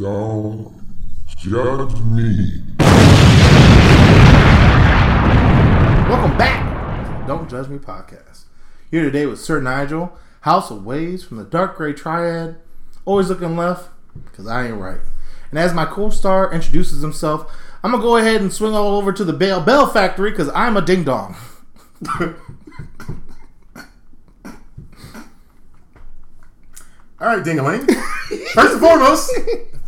[0.00, 0.82] Don't
[1.36, 2.62] judge me.
[6.08, 8.44] Welcome back to the Don't Judge Me podcast.
[8.90, 12.56] Here today with Sir Nigel, House of Waves from the Dark Gray Triad.
[13.04, 13.90] Always looking left,
[14.24, 15.00] because I ain't right.
[15.50, 17.54] And as my co star introduces himself,
[17.84, 20.48] I'm going to go ahead and swing all over to the Bell Bell Factory, because
[20.54, 21.36] I'm a ding dong.
[27.20, 27.84] All right, Dingaling.
[28.54, 29.30] First and foremost,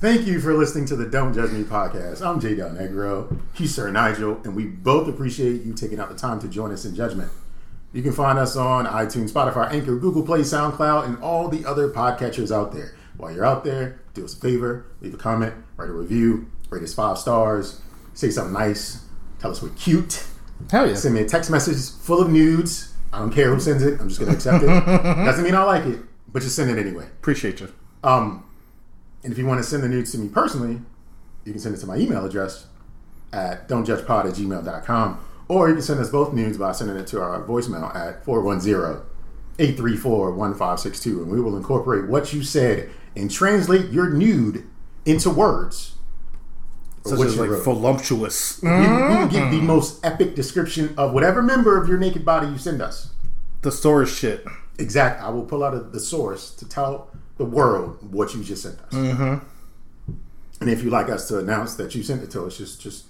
[0.03, 2.27] thank you for listening to the Don't Judge Me podcast.
[2.27, 2.57] I'm J.
[2.57, 3.39] Del Negro.
[3.55, 6.85] He's Sir Nigel, and we both appreciate you taking out the time to join us
[6.85, 7.31] in judgment.
[7.93, 11.89] You can find us on iTunes, Spotify, Anchor, Google Play, SoundCloud, and all the other
[11.89, 12.97] podcatchers out there.
[13.17, 16.83] While you're out there, do us a favor, leave a comment, write a review, rate
[16.83, 17.81] us five stars,
[18.13, 19.05] say something nice,
[19.39, 20.27] tell us we're cute,
[20.69, 20.97] Hell yeah.
[20.97, 22.93] send me a text message full of nudes.
[23.13, 24.01] I don't care who sends it.
[24.01, 24.67] I'm just gonna accept it.
[24.87, 26.01] Doesn't mean I like it,
[26.33, 27.05] but just send it anyway.
[27.05, 27.73] Appreciate you.
[28.03, 28.45] Um,
[29.25, 30.81] and if you want to send the nudes to me personally,
[31.45, 32.67] you can send it to my email address
[33.33, 35.25] at don'tjudgepod at gmail.com.
[35.49, 41.07] Or you can send us both nudes by sending it to our voicemail at 410-834-1562.
[41.23, 44.65] And we will incorporate what you said and translate your nude
[45.05, 45.97] into words.
[47.05, 47.65] Or Such as like wrote.
[47.65, 48.63] voluptuous.
[48.63, 52.47] We, we will give the most epic description of whatever member of your naked body
[52.47, 53.11] you send us.
[53.63, 54.45] The source shit.
[54.79, 55.21] Exact.
[55.23, 57.11] I will pull out of the source to tell
[57.43, 58.93] the world what you just sent us.
[58.93, 59.39] Mm-hmm.
[60.61, 63.07] And if you'd like us to announce that you sent it to us, just just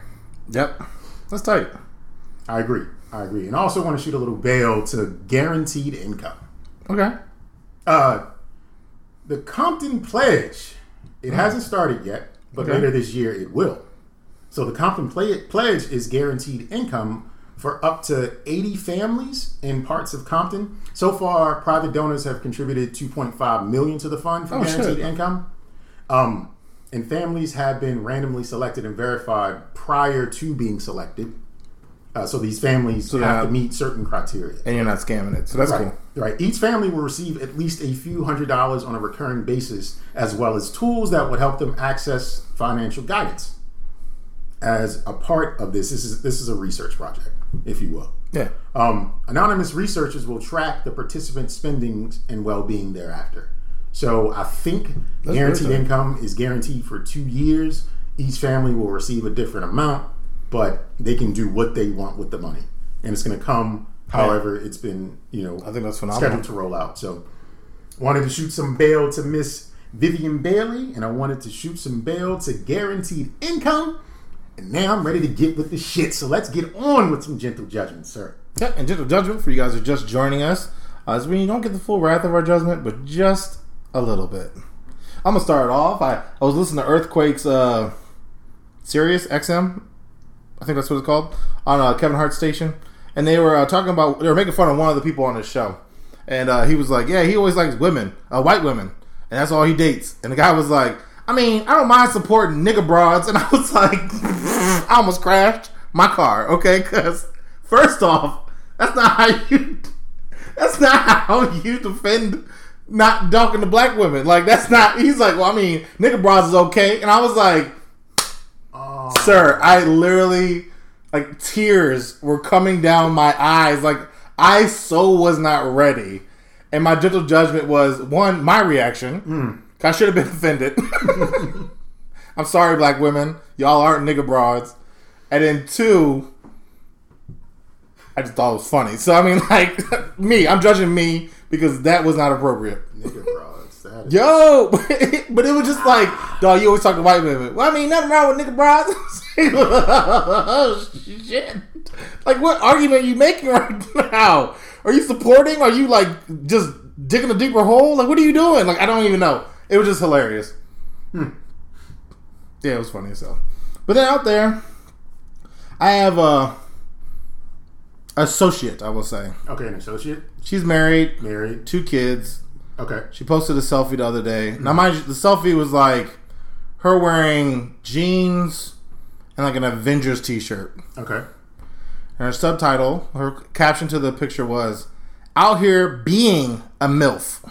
[0.49, 0.83] Yep.
[1.29, 1.67] That's tight.
[2.49, 2.87] I agree.
[3.13, 3.47] I agree.
[3.47, 6.39] And I also want to shoot a little bail to guaranteed income.
[6.89, 7.17] Okay.
[7.87, 8.29] Uh,
[9.27, 10.77] the Compton Pledge.
[11.21, 12.73] It hasn't started yet, but Okay.
[12.73, 13.83] later this year it will.
[14.53, 20.27] So the Compton Pledge is guaranteed income for up to 80 families in parts of
[20.27, 20.77] Compton.
[20.93, 25.07] So far, private donors have contributed 2.5 million to the fund for Oh, guaranteed shit.
[25.07, 25.47] income.
[26.11, 26.51] Um,
[26.93, 31.33] and families have been randomly selected and verified prior to being selected.
[32.15, 34.59] Uh, so these families have have- to meet certain criteria.
[34.67, 35.49] And you're not scamming it.
[35.49, 35.81] So that's Right.
[36.15, 36.23] cool.
[36.23, 36.39] Right.
[36.39, 40.35] Each family will receive at least a few hundred dollars on a recurring basis, as
[40.35, 43.55] well as tools that would help them access financial guidance.
[44.63, 47.31] As a part of this, this is this is a research project,
[47.65, 48.15] if you will.
[48.33, 48.49] Yeah.
[48.75, 53.51] Um, anonymous researchers will track the participants' spendings and well-being thereafter.
[53.91, 57.87] So I think That's guaranteed good, income is guaranteed for two years.
[58.17, 60.11] Each family will receive a different amount,
[60.49, 62.63] but they can do what they want with the money,
[63.03, 66.21] and it's going to come however it's been, you know, I think that's phenomenal.
[66.21, 66.99] scheduled to roll out.
[66.99, 67.25] So
[67.99, 72.01] wanted to shoot some bail to Miss Vivian Bailey, and I wanted to shoot some
[72.03, 74.01] bail to guaranteed income.
[74.63, 76.15] And now I'm ready to get with the shit.
[76.15, 78.37] So let's get on with some gentle judgment, sir.
[78.61, 80.71] Yeah, and gentle judgment for you guys who are just joining us.
[81.07, 83.59] Uh, is when you don't get the full wrath of our judgment, but just
[83.93, 84.53] a little bit.
[85.25, 86.01] I'm gonna start off.
[86.01, 87.91] I, I was listening to Earthquake's uh,
[88.85, 89.83] Sirius XM,
[90.61, 91.35] I think that's what it's called,
[91.67, 92.75] on uh, Kevin Hart's station,
[93.17, 95.25] and they were uh, talking about they were making fun of one of the people
[95.25, 95.79] on the show,
[96.29, 98.93] and uh, he was like, "Yeah, he always likes women, uh, white women,
[99.29, 100.97] and that's all he dates." And the guy was like,
[101.27, 105.71] "I mean, I don't mind supporting nigga broads," and I was like, I almost crashed
[105.93, 106.49] my car.
[106.49, 107.27] Okay, because
[107.63, 109.79] first off, that's not how you.
[110.57, 112.47] That's not how you defend
[112.87, 114.27] not dunking the black women.
[114.27, 115.01] Like that's not.
[115.01, 117.73] He's like, well, I mean, nigga bras is okay, and I was like,
[118.75, 120.67] Oh, sir, I literally
[121.13, 123.83] like tears were coming down my eyes.
[123.83, 123.99] Like
[124.39, 126.23] I so was not ready,
[126.71, 129.21] and my gentle judgment was one my reaction.
[129.21, 129.51] Hmm.
[129.85, 130.79] I should have been offended.
[132.37, 134.75] I'm sorry, black women, y'all aren't nigga broads,
[135.31, 136.33] and then two.
[138.17, 138.97] I just thought it was funny.
[138.97, 142.81] So I mean, like me, I'm judging me because that was not appropriate.
[142.99, 143.87] Nigga broads.
[144.09, 144.69] Yo,
[145.31, 146.09] but it was just like,
[146.41, 146.61] dog.
[146.61, 147.55] You always talk to white women.
[147.55, 148.87] Well, I mean, nothing wrong with nigga bras.
[149.39, 151.57] oh, shit.
[152.25, 154.55] Like, what argument are you making right now?
[154.85, 155.61] Are you supporting?
[155.61, 156.09] Are you like
[156.47, 156.71] just
[157.09, 157.97] digging a deeper hole?
[157.97, 158.67] Like, what are you doing?
[158.67, 159.45] Like, I don't even know.
[159.73, 160.53] It was just hilarious.
[161.13, 161.31] Hmm.
[162.63, 163.41] Yeah, it was funny as hell.
[163.87, 164.63] But then out there,
[165.81, 166.55] I have a
[168.17, 168.83] associate.
[168.83, 171.67] I will say Okay, an associate, she's married, married.
[171.67, 172.43] two kids.
[172.79, 173.03] Okay.
[173.11, 174.57] She posted a selfie the other day.
[174.61, 176.19] Now, mind you, the selfie was like
[176.79, 178.75] her wearing jeans
[179.37, 180.79] and like an Avengers T-shirt.
[180.99, 181.17] Okay.
[182.19, 184.89] And her subtitle, her caption to the picture was
[185.35, 187.43] "Out here being a milf."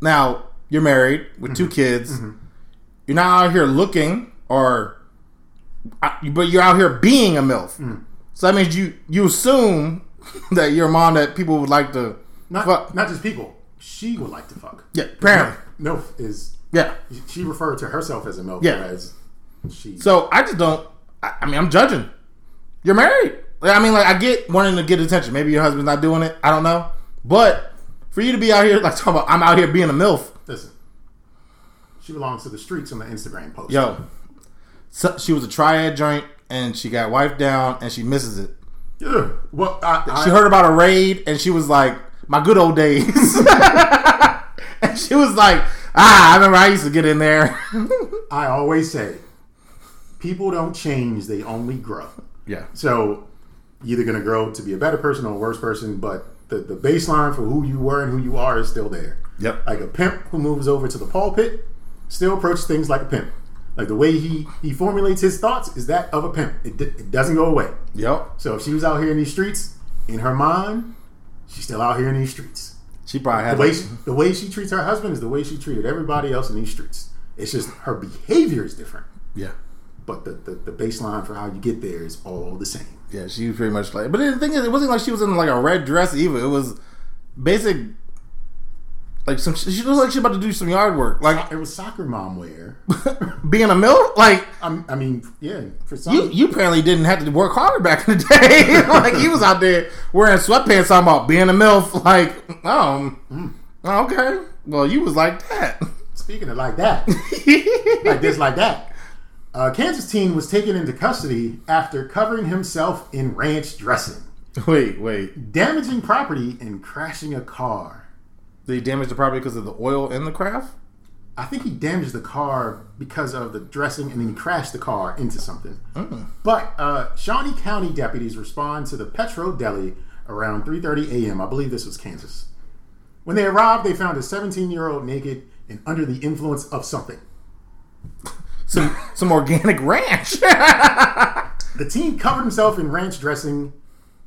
[0.00, 1.72] Now you're married with two mm-hmm.
[1.72, 2.12] kids.
[2.18, 2.38] Mm-hmm.
[3.06, 5.00] You're not out here looking, or
[6.02, 7.78] uh, but you're out here being a milf.
[7.78, 8.04] Mm.
[8.34, 10.04] So that means you you assume
[10.52, 12.16] that you're mom that people would like to
[12.50, 12.94] Not fuck.
[12.94, 13.56] not just people.
[13.78, 14.84] She would like to fuck.
[14.94, 15.56] Yeah, apparently.
[15.80, 16.94] MILF is Yeah.
[17.28, 18.76] she referred to herself as a MILF Yeah.
[18.76, 19.12] as
[19.70, 20.88] she So I just don't.
[21.22, 22.08] I, I mean, I'm judging.
[22.82, 23.36] You're married.
[23.60, 25.32] Like, I mean, like I get wanting to get attention.
[25.32, 26.36] Maybe your husband's not doing it.
[26.42, 26.90] I don't know.
[27.24, 27.72] But
[28.16, 30.30] for you to be out here like talking about, I'm out here being a milf.
[30.46, 30.70] listen.
[32.00, 33.70] She belongs to the streets on the Instagram post.
[33.70, 34.06] Yo,
[34.88, 38.52] so, she was a triad joint, and she got wiped down, and she misses it.
[39.00, 39.32] Yeah.
[39.52, 41.94] Well, I, I, She heard about a raid, and she was like,
[42.26, 43.04] "My good old days."
[44.80, 45.62] and she was like,
[45.94, 47.60] "Ah, I remember I used to get in there."
[48.30, 49.16] I always say,
[50.20, 52.08] people don't change; they only grow.
[52.46, 52.64] yeah.
[52.72, 53.28] So,
[53.84, 56.58] you're either gonna grow to be a better person or a worse person, but the,
[56.58, 59.18] the baseline for who you were and who you are is still there.
[59.38, 59.66] Yep.
[59.66, 61.66] Like a pimp who moves over to the pulpit
[62.08, 63.30] still approaches things like a pimp.
[63.76, 66.54] Like the way he he formulates his thoughts is that of a pimp.
[66.64, 67.68] It, d- it doesn't go away.
[67.94, 68.34] Yep.
[68.38, 69.76] So if she was out here in these streets,
[70.08, 70.94] in her mind,
[71.48, 72.76] she's still out here in these streets.
[73.04, 75.28] She probably had The way like, she, the way she treats her husband is the
[75.28, 77.10] way she treated everybody else in these streets.
[77.36, 79.52] It's just her behavior is different, yeah.
[80.06, 82.86] But the, the, the baseline for how you get there is all the same.
[83.10, 84.10] Yeah, she was pretty much like.
[84.10, 86.38] But the thing is, it wasn't like she was in like a red dress either.
[86.38, 86.80] It was
[87.40, 87.76] basic,
[89.26, 89.54] like some.
[89.54, 92.36] She looked like she about to do some yard work, like It was soccer mom
[92.36, 92.78] wear.
[93.48, 94.12] being a mill.
[94.16, 96.14] Like I'm, I mean, yeah, for some.
[96.14, 98.82] you, you apparently didn't have to work harder back in the day.
[98.88, 102.04] like he was out there wearing sweatpants, talking about being a milf.
[102.04, 103.54] Like, um,
[103.84, 105.82] okay, well, you was like that.
[106.14, 107.06] Speaking of like that,
[108.04, 108.92] like this, like that.
[109.56, 114.22] A Kansas teen was taken into custody after covering himself in ranch dressing,
[114.66, 115.50] wait, wait.
[115.50, 118.06] damaging property, and crashing a car.
[118.66, 120.74] Did he damage the property because of the oil in the craft?
[121.38, 124.78] I think he damaged the car because of the dressing, and then he crashed the
[124.78, 125.80] car into something.
[126.42, 129.94] But uh, Shawnee County deputies respond to the Petro Deli
[130.28, 131.40] around 3:30 a.m.
[131.40, 132.48] I believe this was Kansas.
[133.24, 137.20] When they arrived, they found a 17-year-old naked and under the influence of something.
[138.66, 140.36] Some some organic ranch.
[141.76, 143.74] The teen covered himself in ranch dressing,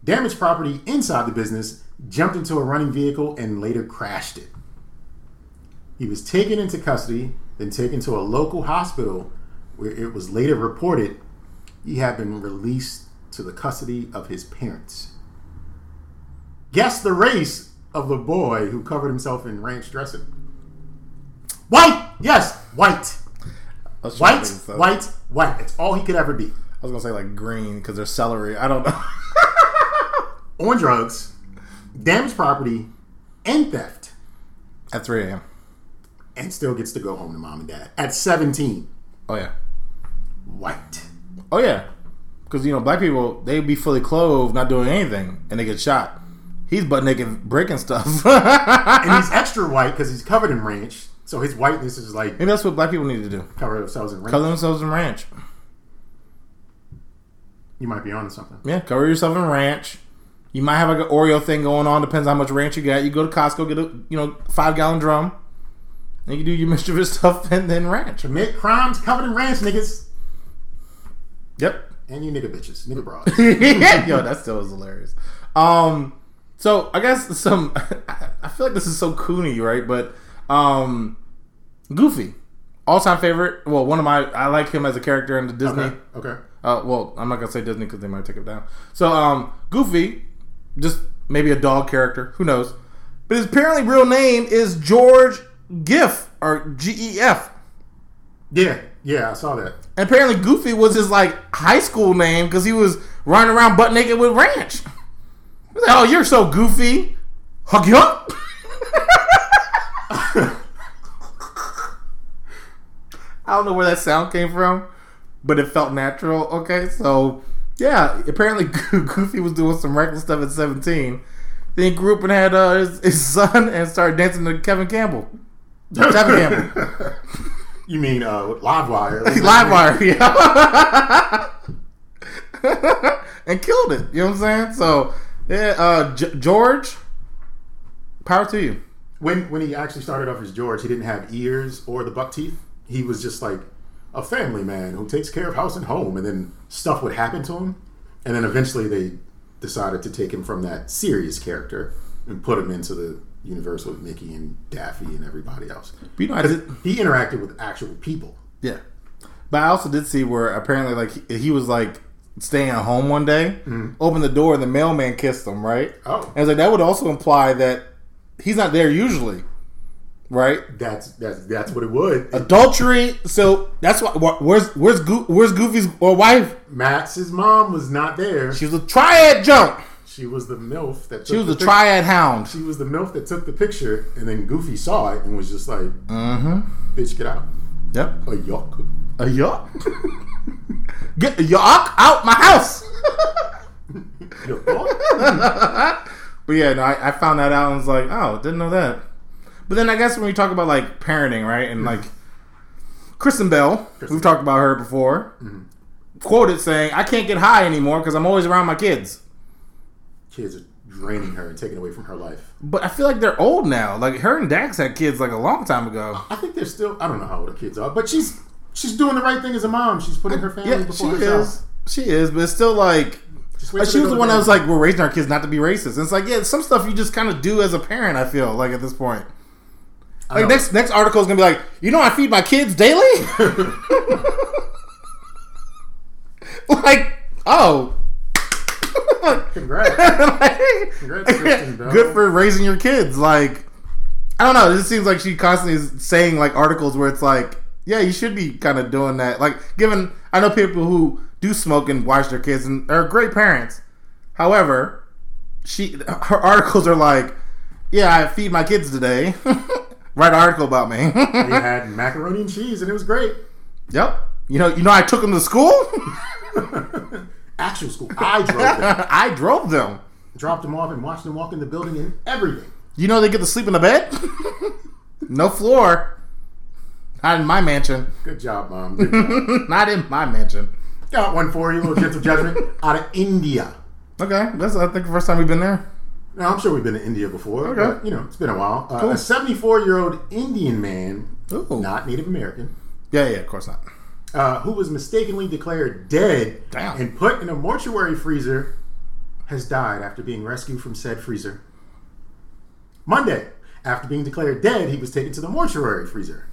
[0.04, 4.50] damaged property inside the business, jumped into a running vehicle, and later crashed it.
[5.98, 9.32] He was taken into custody, then taken to a local hospital
[9.78, 11.20] where it was later reported
[11.84, 15.14] he had been released to the custody of his parents.
[16.72, 20.22] Guess the race of the boy who covered himself in ranch dressing.
[21.68, 22.12] White!
[22.22, 23.18] Yes, white.
[24.04, 24.78] I was trying White, to think of stuff.
[24.78, 25.04] white,
[25.52, 25.62] white.
[25.62, 26.46] It's all he could ever be.
[26.46, 28.56] I was gonna say like green because there's celery.
[28.56, 29.02] I don't know.
[30.60, 31.34] on drugs,
[32.02, 32.88] damaged property,
[33.46, 34.12] and theft,
[34.94, 35.42] At 3 a.m.
[36.38, 38.88] and still gets to go home to mom and dad at 17.
[39.28, 39.52] Oh yeah.
[40.46, 41.04] White.
[41.52, 41.86] Oh yeah.
[42.46, 45.80] Because you know black people they be fully clothed, not doing anything, and they get
[45.80, 46.20] shot.
[46.70, 48.06] He's butt naked breaking stuff.
[48.26, 51.08] And he's extra white because he's covered in ranch.
[51.30, 53.44] So his whiteness is like Maybe that's what black people need to do.
[53.56, 54.32] cover themselves in ranch.
[54.32, 55.28] Cover themselves in ranch.
[57.78, 58.58] You might be onto something.
[58.66, 60.00] Yeah, cover yourself in ranch.
[60.54, 62.02] You might have like an Oreo thing going on.
[62.02, 63.04] Depends how much ranch you got.
[63.04, 65.32] You go to Costco, get a you know five gallon drum.
[66.26, 68.22] And you do your mischievous stuff and then ranch.
[68.22, 70.06] Commit crimes covered in ranch, niggas.
[71.60, 71.92] Yep.
[72.08, 72.88] And you nigga bitches.
[72.88, 73.38] Nigga broads.
[74.08, 75.14] Yo, that still is hilarious.
[75.56, 76.14] Um,
[76.58, 77.72] so I guess some.
[78.42, 79.88] I feel like this is so coony, right?
[79.88, 80.16] But
[80.50, 81.18] um,
[81.94, 82.34] Goofy,
[82.88, 83.66] all time favorite.
[83.66, 84.26] Well, one of my.
[84.32, 85.84] I like him as a character in the Disney.
[85.84, 85.98] okay.
[86.16, 86.42] Okay.
[86.64, 88.64] Uh, well, I'm not gonna say Disney because they might take it down.
[88.94, 90.26] So, um, Goofy,
[90.78, 92.34] just maybe a dog character.
[92.36, 92.74] Who knows?
[93.28, 95.40] But his apparently real name is George
[95.84, 97.52] Giff or G E F.
[98.52, 98.82] Yeah.
[99.04, 99.76] Yeah, I saw that.
[99.96, 103.94] And apparently Goofy was his like high school name because he was running around butt
[103.94, 104.82] naked with Ranch.
[105.76, 107.16] Like, oh, you're so goofy.
[107.66, 108.32] Hug you up.
[110.10, 110.58] I
[113.48, 114.88] don't know where that sound came from,
[115.44, 116.46] but it felt natural.
[116.48, 117.44] Okay, so
[117.78, 121.22] yeah, apparently Goofy was doing some reckless stuff at 17.
[121.76, 124.90] Then he grew up and had uh, his, his son and started dancing to Tevin
[124.90, 125.30] Campbell.
[125.94, 127.14] Tevin Campbell.
[127.90, 129.24] You mean uh, Livewire?
[129.24, 131.50] Livewire, yeah.
[133.48, 134.14] and killed it.
[134.14, 134.74] You know what I'm saying?
[134.74, 135.16] So,
[135.48, 136.96] yeah, uh, J- George,
[138.26, 138.84] power to you.
[139.20, 142.32] When when he actually started off as George, he didn't have ears or the buck
[142.34, 142.60] teeth.
[142.88, 143.60] He was just like
[144.14, 147.44] a family man who takes care of house and home, and then stuff would happen
[147.44, 147.76] to him,
[148.26, 149.18] and then eventually they
[149.60, 151.94] decided to take him from that serious character
[152.26, 155.94] and put him into the universe with Mickey and Daffy and everybody else.
[156.16, 158.36] But you know, did, He interacted with actual people.
[158.62, 158.78] yeah.
[159.52, 162.02] But I also did see where apparently, like, he, was like
[162.38, 163.94] staying at home one day, mm-hmm.
[164.00, 165.94] opened the door, and the mailman kissed him, right?
[166.06, 166.22] Oh.
[166.22, 167.84] And I was like, that would also imply that
[168.44, 169.44] he's not there usually,
[170.30, 170.60] right?
[170.78, 172.34] That's that's that's what it would.
[172.34, 173.20] Adultery.
[173.26, 174.12] So that's why.
[174.40, 176.56] Where's where's Go, where's Goofy's or wife?
[176.70, 178.54] Max's mom was not there.
[178.54, 179.82] She was a triad jump.
[180.06, 182.48] She was the MILF that took She was the triad hound.
[182.48, 185.50] She was the MILF that took the picture, and then Goofy saw it and was
[185.50, 186.62] just like, Mm-hmm.
[186.96, 187.46] "Bitch, get out!"
[187.94, 188.28] Yep.
[188.28, 188.80] A yuck.
[189.20, 189.70] A yuck.
[191.20, 192.84] Get a yuck out my house.
[196.50, 199.04] But yeah, no, I, I found that out and was like, oh, didn't know that.
[199.68, 203.18] But then I guess when we talk about like parenting, right, and like mm-hmm.
[203.20, 205.66] Kristen Bell, we've talked about her before, mm-hmm.
[206.22, 209.22] quoted saying, "I can't get high anymore because I'm always around my kids."
[210.32, 212.52] Kids are draining her and taking away from her life.
[212.64, 213.96] But I feel like they're old now.
[213.98, 216.20] Like her and Dax had kids like a long time ago.
[216.32, 216.98] I think they're still.
[217.00, 218.42] I don't know how old her kids are, but she's
[218.74, 220.02] she's doing the right thing as a mom.
[220.02, 221.48] She's putting her family Yeah, she before herself.
[221.48, 221.94] is.
[221.94, 223.20] She is, but it's still like.
[223.60, 225.28] Just wait Like till she was the one that was like, "We're raising our kids
[225.28, 227.62] not to be racist." And it's like, yeah, some stuff you just kind of do
[227.62, 228.18] as a parent.
[228.18, 229.26] I feel like at this point.
[230.32, 233.02] Like next next article is gonna be like, you know, I feed my kids daily.
[236.70, 237.14] like,
[237.48, 237.96] oh,
[239.54, 239.98] Congrats.
[239.98, 241.32] Like, Congrats,
[241.94, 243.18] good for raising your kids.
[243.18, 243.66] Like,
[244.40, 244.72] I don't know.
[244.72, 248.12] It just seems like she constantly is saying like articles where it's like, yeah, you
[248.12, 249.40] should be kind of doing that.
[249.40, 253.34] Like, given I know people who do smoke and watch their kids and are great
[253.34, 253.82] parents.
[254.34, 255.04] However,
[255.66, 257.36] she her articles are like,
[257.92, 259.36] yeah, I feed my kids today.
[260.16, 260.98] Write an article about me.
[261.16, 263.34] They had macaroni and cheese, and it was great.
[263.92, 264.20] Yep.
[264.48, 265.72] You know, you know, I took them to school.
[267.60, 268.10] Actual school.
[268.18, 270.00] I drove them, I drove them.
[270.36, 272.72] dropped them off, and watched them walk in the building and everything.
[272.96, 274.14] You know, they get to sleep in the bed.
[275.30, 276.20] no floor.
[277.24, 278.12] Not in my mansion.
[278.24, 278.98] Good job, mom.
[278.98, 279.70] Good job.
[279.70, 280.70] Not in my mansion.
[281.12, 283.74] Got one for you, a little gentle judgment out of India.
[284.22, 285.90] Okay, that's I think the first time we've been there.
[286.36, 287.82] Now, I'm sure we've been to India before, Okay.
[287.98, 288.88] but you know it's been a while.
[288.90, 289.12] Uh, Cool.
[289.12, 291.66] A 74 year old Indian man, Ooh.
[291.82, 292.76] not Native American,
[293.12, 293.80] Yeah, yeah, of course not.
[294.34, 296.98] uh, who was mistakenly declared dead Damn.
[297.02, 298.78] and put in a mortuary freezer,
[299.48, 301.62] has died after being rescued from said freezer.
[303.06, 303.48] Monday,
[303.84, 306.46] after being declared dead, he was taken to the mortuary freezer.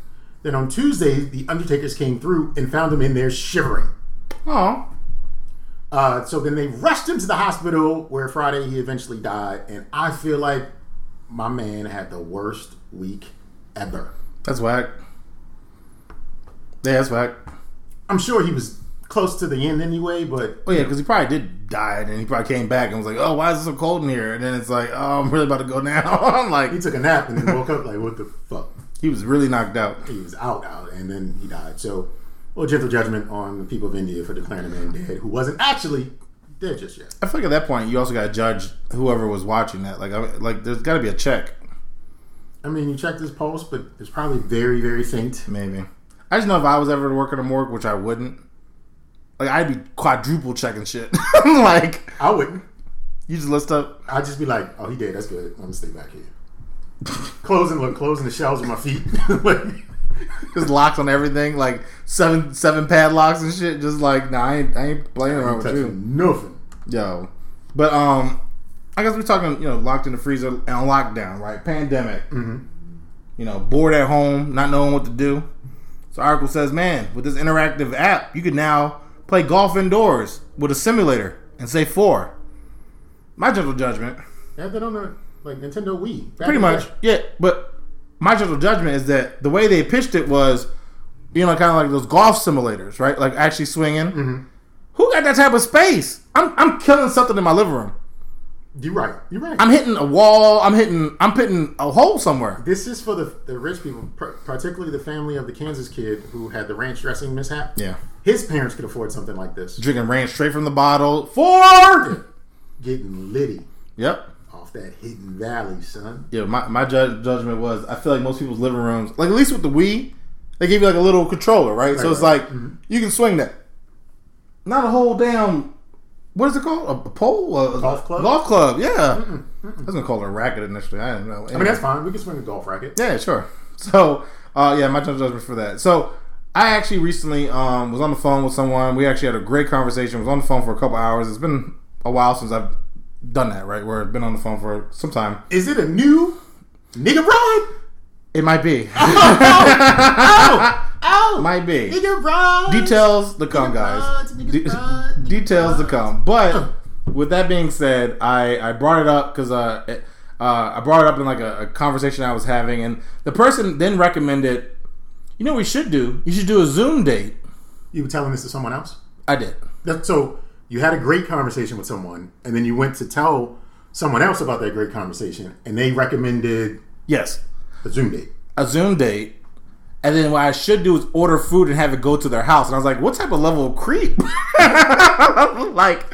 [0.43, 3.89] Then on Tuesday, the undertakers came through and found him in there shivering.
[4.47, 4.87] Oh,
[5.93, 9.63] Uh, so then they rushed him to the hospital where Friday he eventually died.
[9.69, 10.65] And I feel like
[11.29, 13.27] my man had the worst week
[13.75, 14.13] ever.
[14.45, 14.87] that's whack.
[16.83, 17.33] Yeah, that's whack.
[18.09, 21.39] I'm sure he was close to the end anyway, but Oh yeah, because he probably
[21.39, 23.75] did die, and he probably came back and was like, "Oh, why is it so
[23.75, 26.51] cold in here?" And then it's like, "Oh, I'm really about to go now." I'm
[26.51, 28.69] like, he took a nap and then woke up like, what the fuck?
[29.01, 30.09] he was really knocked out.
[30.09, 31.79] He was out, out, and then he died.
[31.81, 32.09] So,
[32.57, 35.61] well, gentle judgment on the people of India for declaring a man dead who wasn't
[35.61, 36.11] actually
[36.59, 37.15] dead just yet.
[37.23, 40.01] I feel like at that point, you also got to judge whoever was watching that.
[40.01, 41.53] Like, I, like there's got to be a check,
[42.67, 45.47] I mean, you checked his pulse, but it's probably very, very faint.
[45.47, 45.85] maybe.
[46.33, 48.41] I just know if I was ever to work in a morgue, which I wouldn't,
[49.39, 51.17] like I'd be quadruple checking shit.
[51.45, 52.65] like I wouldn't.
[53.29, 54.03] you just list up.
[54.09, 55.15] I'd just be like, oh, he dead.
[55.15, 55.53] That's good.
[55.53, 56.23] I'm gonna stay back here.
[57.45, 59.03] closing, look, closing the shelves with my feet.
[59.45, 59.86] like,
[60.55, 63.81] Just locks on everything, like seven seven padlocks and shit.
[63.81, 65.89] Just like, nah, I ain't, I ain't playing around with you.
[65.91, 66.59] nothing.
[66.89, 67.29] Yo,
[67.75, 68.41] but um,
[68.97, 71.63] I guess we're talking, you know, locked in the freezer and on lockdown, right?
[71.65, 72.23] Pandemic.
[72.31, 72.67] Mm-hmm.
[73.37, 75.43] You know, bored at home, not knowing what to do.
[76.13, 80.71] So article says, man, with this interactive app, you can now play golf indoors with
[80.71, 82.35] a simulator and say four.
[83.37, 84.19] My gentle judgment,
[84.57, 86.35] They had that on the like Nintendo Wii.
[86.37, 87.19] Pretty much, yeah.
[87.39, 87.75] But
[88.19, 90.67] my gentle judgment is that the way they pitched it was,
[91.35, 93.19] you know, kind of like those golf simulators, right?
[93.19, 94.07] Like actually swinging.
[94.07, 94.43] Mm-hmm.
[94.95, 96.23] Who got that type of space?
[96.35, 97.93] I'm I'm killing something in my living room.
[98.79, 99.15] You're right.
[99.31, 99.57] You're right.
[99.59, 100.61] I'm hitting a wall.
[100.61, 101.17] I'm hitting.
[101.21, 102.63] I'm hitting a hole somewhere.
[102.67, 106.51] this is for the the rich people, particularly the family of the Kansas kid who
[106.51, 107.73] had the ranch dressing mishap.
[107.77, 109.77] Yeah, His parents could afford something like this.
[109.79, 111.27] drinking ranch straight from the bottle.
[111.27, 112.27] Four.
[112.83, 113.63] Getting litty
[113.97, 114.29] Yep.
[114.77, 116.27] That Hidden Valley, son.
[116.31, 119.35] Yeah, my, my judge, judgment was I feel like most people's living rooms, like at
[119.35, 120.15] least with the Wii,
[120.59, 121.99] they give you like a little controller, right?
[121.99, 122.41] so it's right.
[122.41, 122.51] like
[122.89, 123.55] you can swing that.
[124.65, 125.75] Not a whole damn.
[126.35, 127.07] What is it called?
[127.07, 127.59] A, pole?
[127.59, 128.23] A, Golf club?
[128.23, 128.79] Golf club.
[128.79, 129.25] Yeah.
[129.65, 131.01] I was gonna call it a racket initially.
[131.01, 131.49] I didn't know.
[131.49, 132.05] I mean, that's fine.
[132.05, 132.95] We can swing a golf racket.
[132.99, 133.47] Yeah, sure.
[133.77, 135.81] So, uh, yeah, my judgment for that.
[135.81, 136.13] So,
[136.55, 138.97] I actually recently um, was on the phone with someone.
[138.97, 140.19] We actually had a great conversation.
[140.19, 141.29] Was on the phone for a couple hours.
[141.29, 142.77] It's been a while since I've
[143.33, 143.85] done that, right?
[143.85, 145.43] Where I've been on the phone for some time.
[145.51, 146.41] Is it a new
[146.93, 147.69] nigga ride?
[148.35, 148.89] It might be.
[148.99, 151.91] Oh, oh, might be.
[151.91, 152.69] nigga ride.
[152.73, 154.33] Details to come, guys.
[154.33, 154.65] De-
[155.29, 156.25] details to come.
[156.25, 156.73] But
[157.07, 160.05] with that being said, I I brought it up because uh, it-
[160.39, 163.33] uh, I brought it up in like a, a conversation I was having, and the
[163.33, 164.71] person then recommended,
[165.39, 166.21] you know, what we should do.
[166.27, 167.37] You should do a Zoom date.
[167.93, 168.97] You were telling this to someone else?
[169.27, 169.57] I did.
[169.85, 173.59] That, so you had a great conversation with someone, and then you went to tell
[173.93, 177.45] someone else about that great conversation, and they recommended Yes,
[177.85, 178.29] a Zoom date.
[178.57, 179.37] a Zoom date.
[180.03, 182.43] And then what I should do is order food and have it go to their
[182.45, 182.67] house.
[182.67, 184.17] And I was like, what type of level of creep?
[185.75, 186.07] like,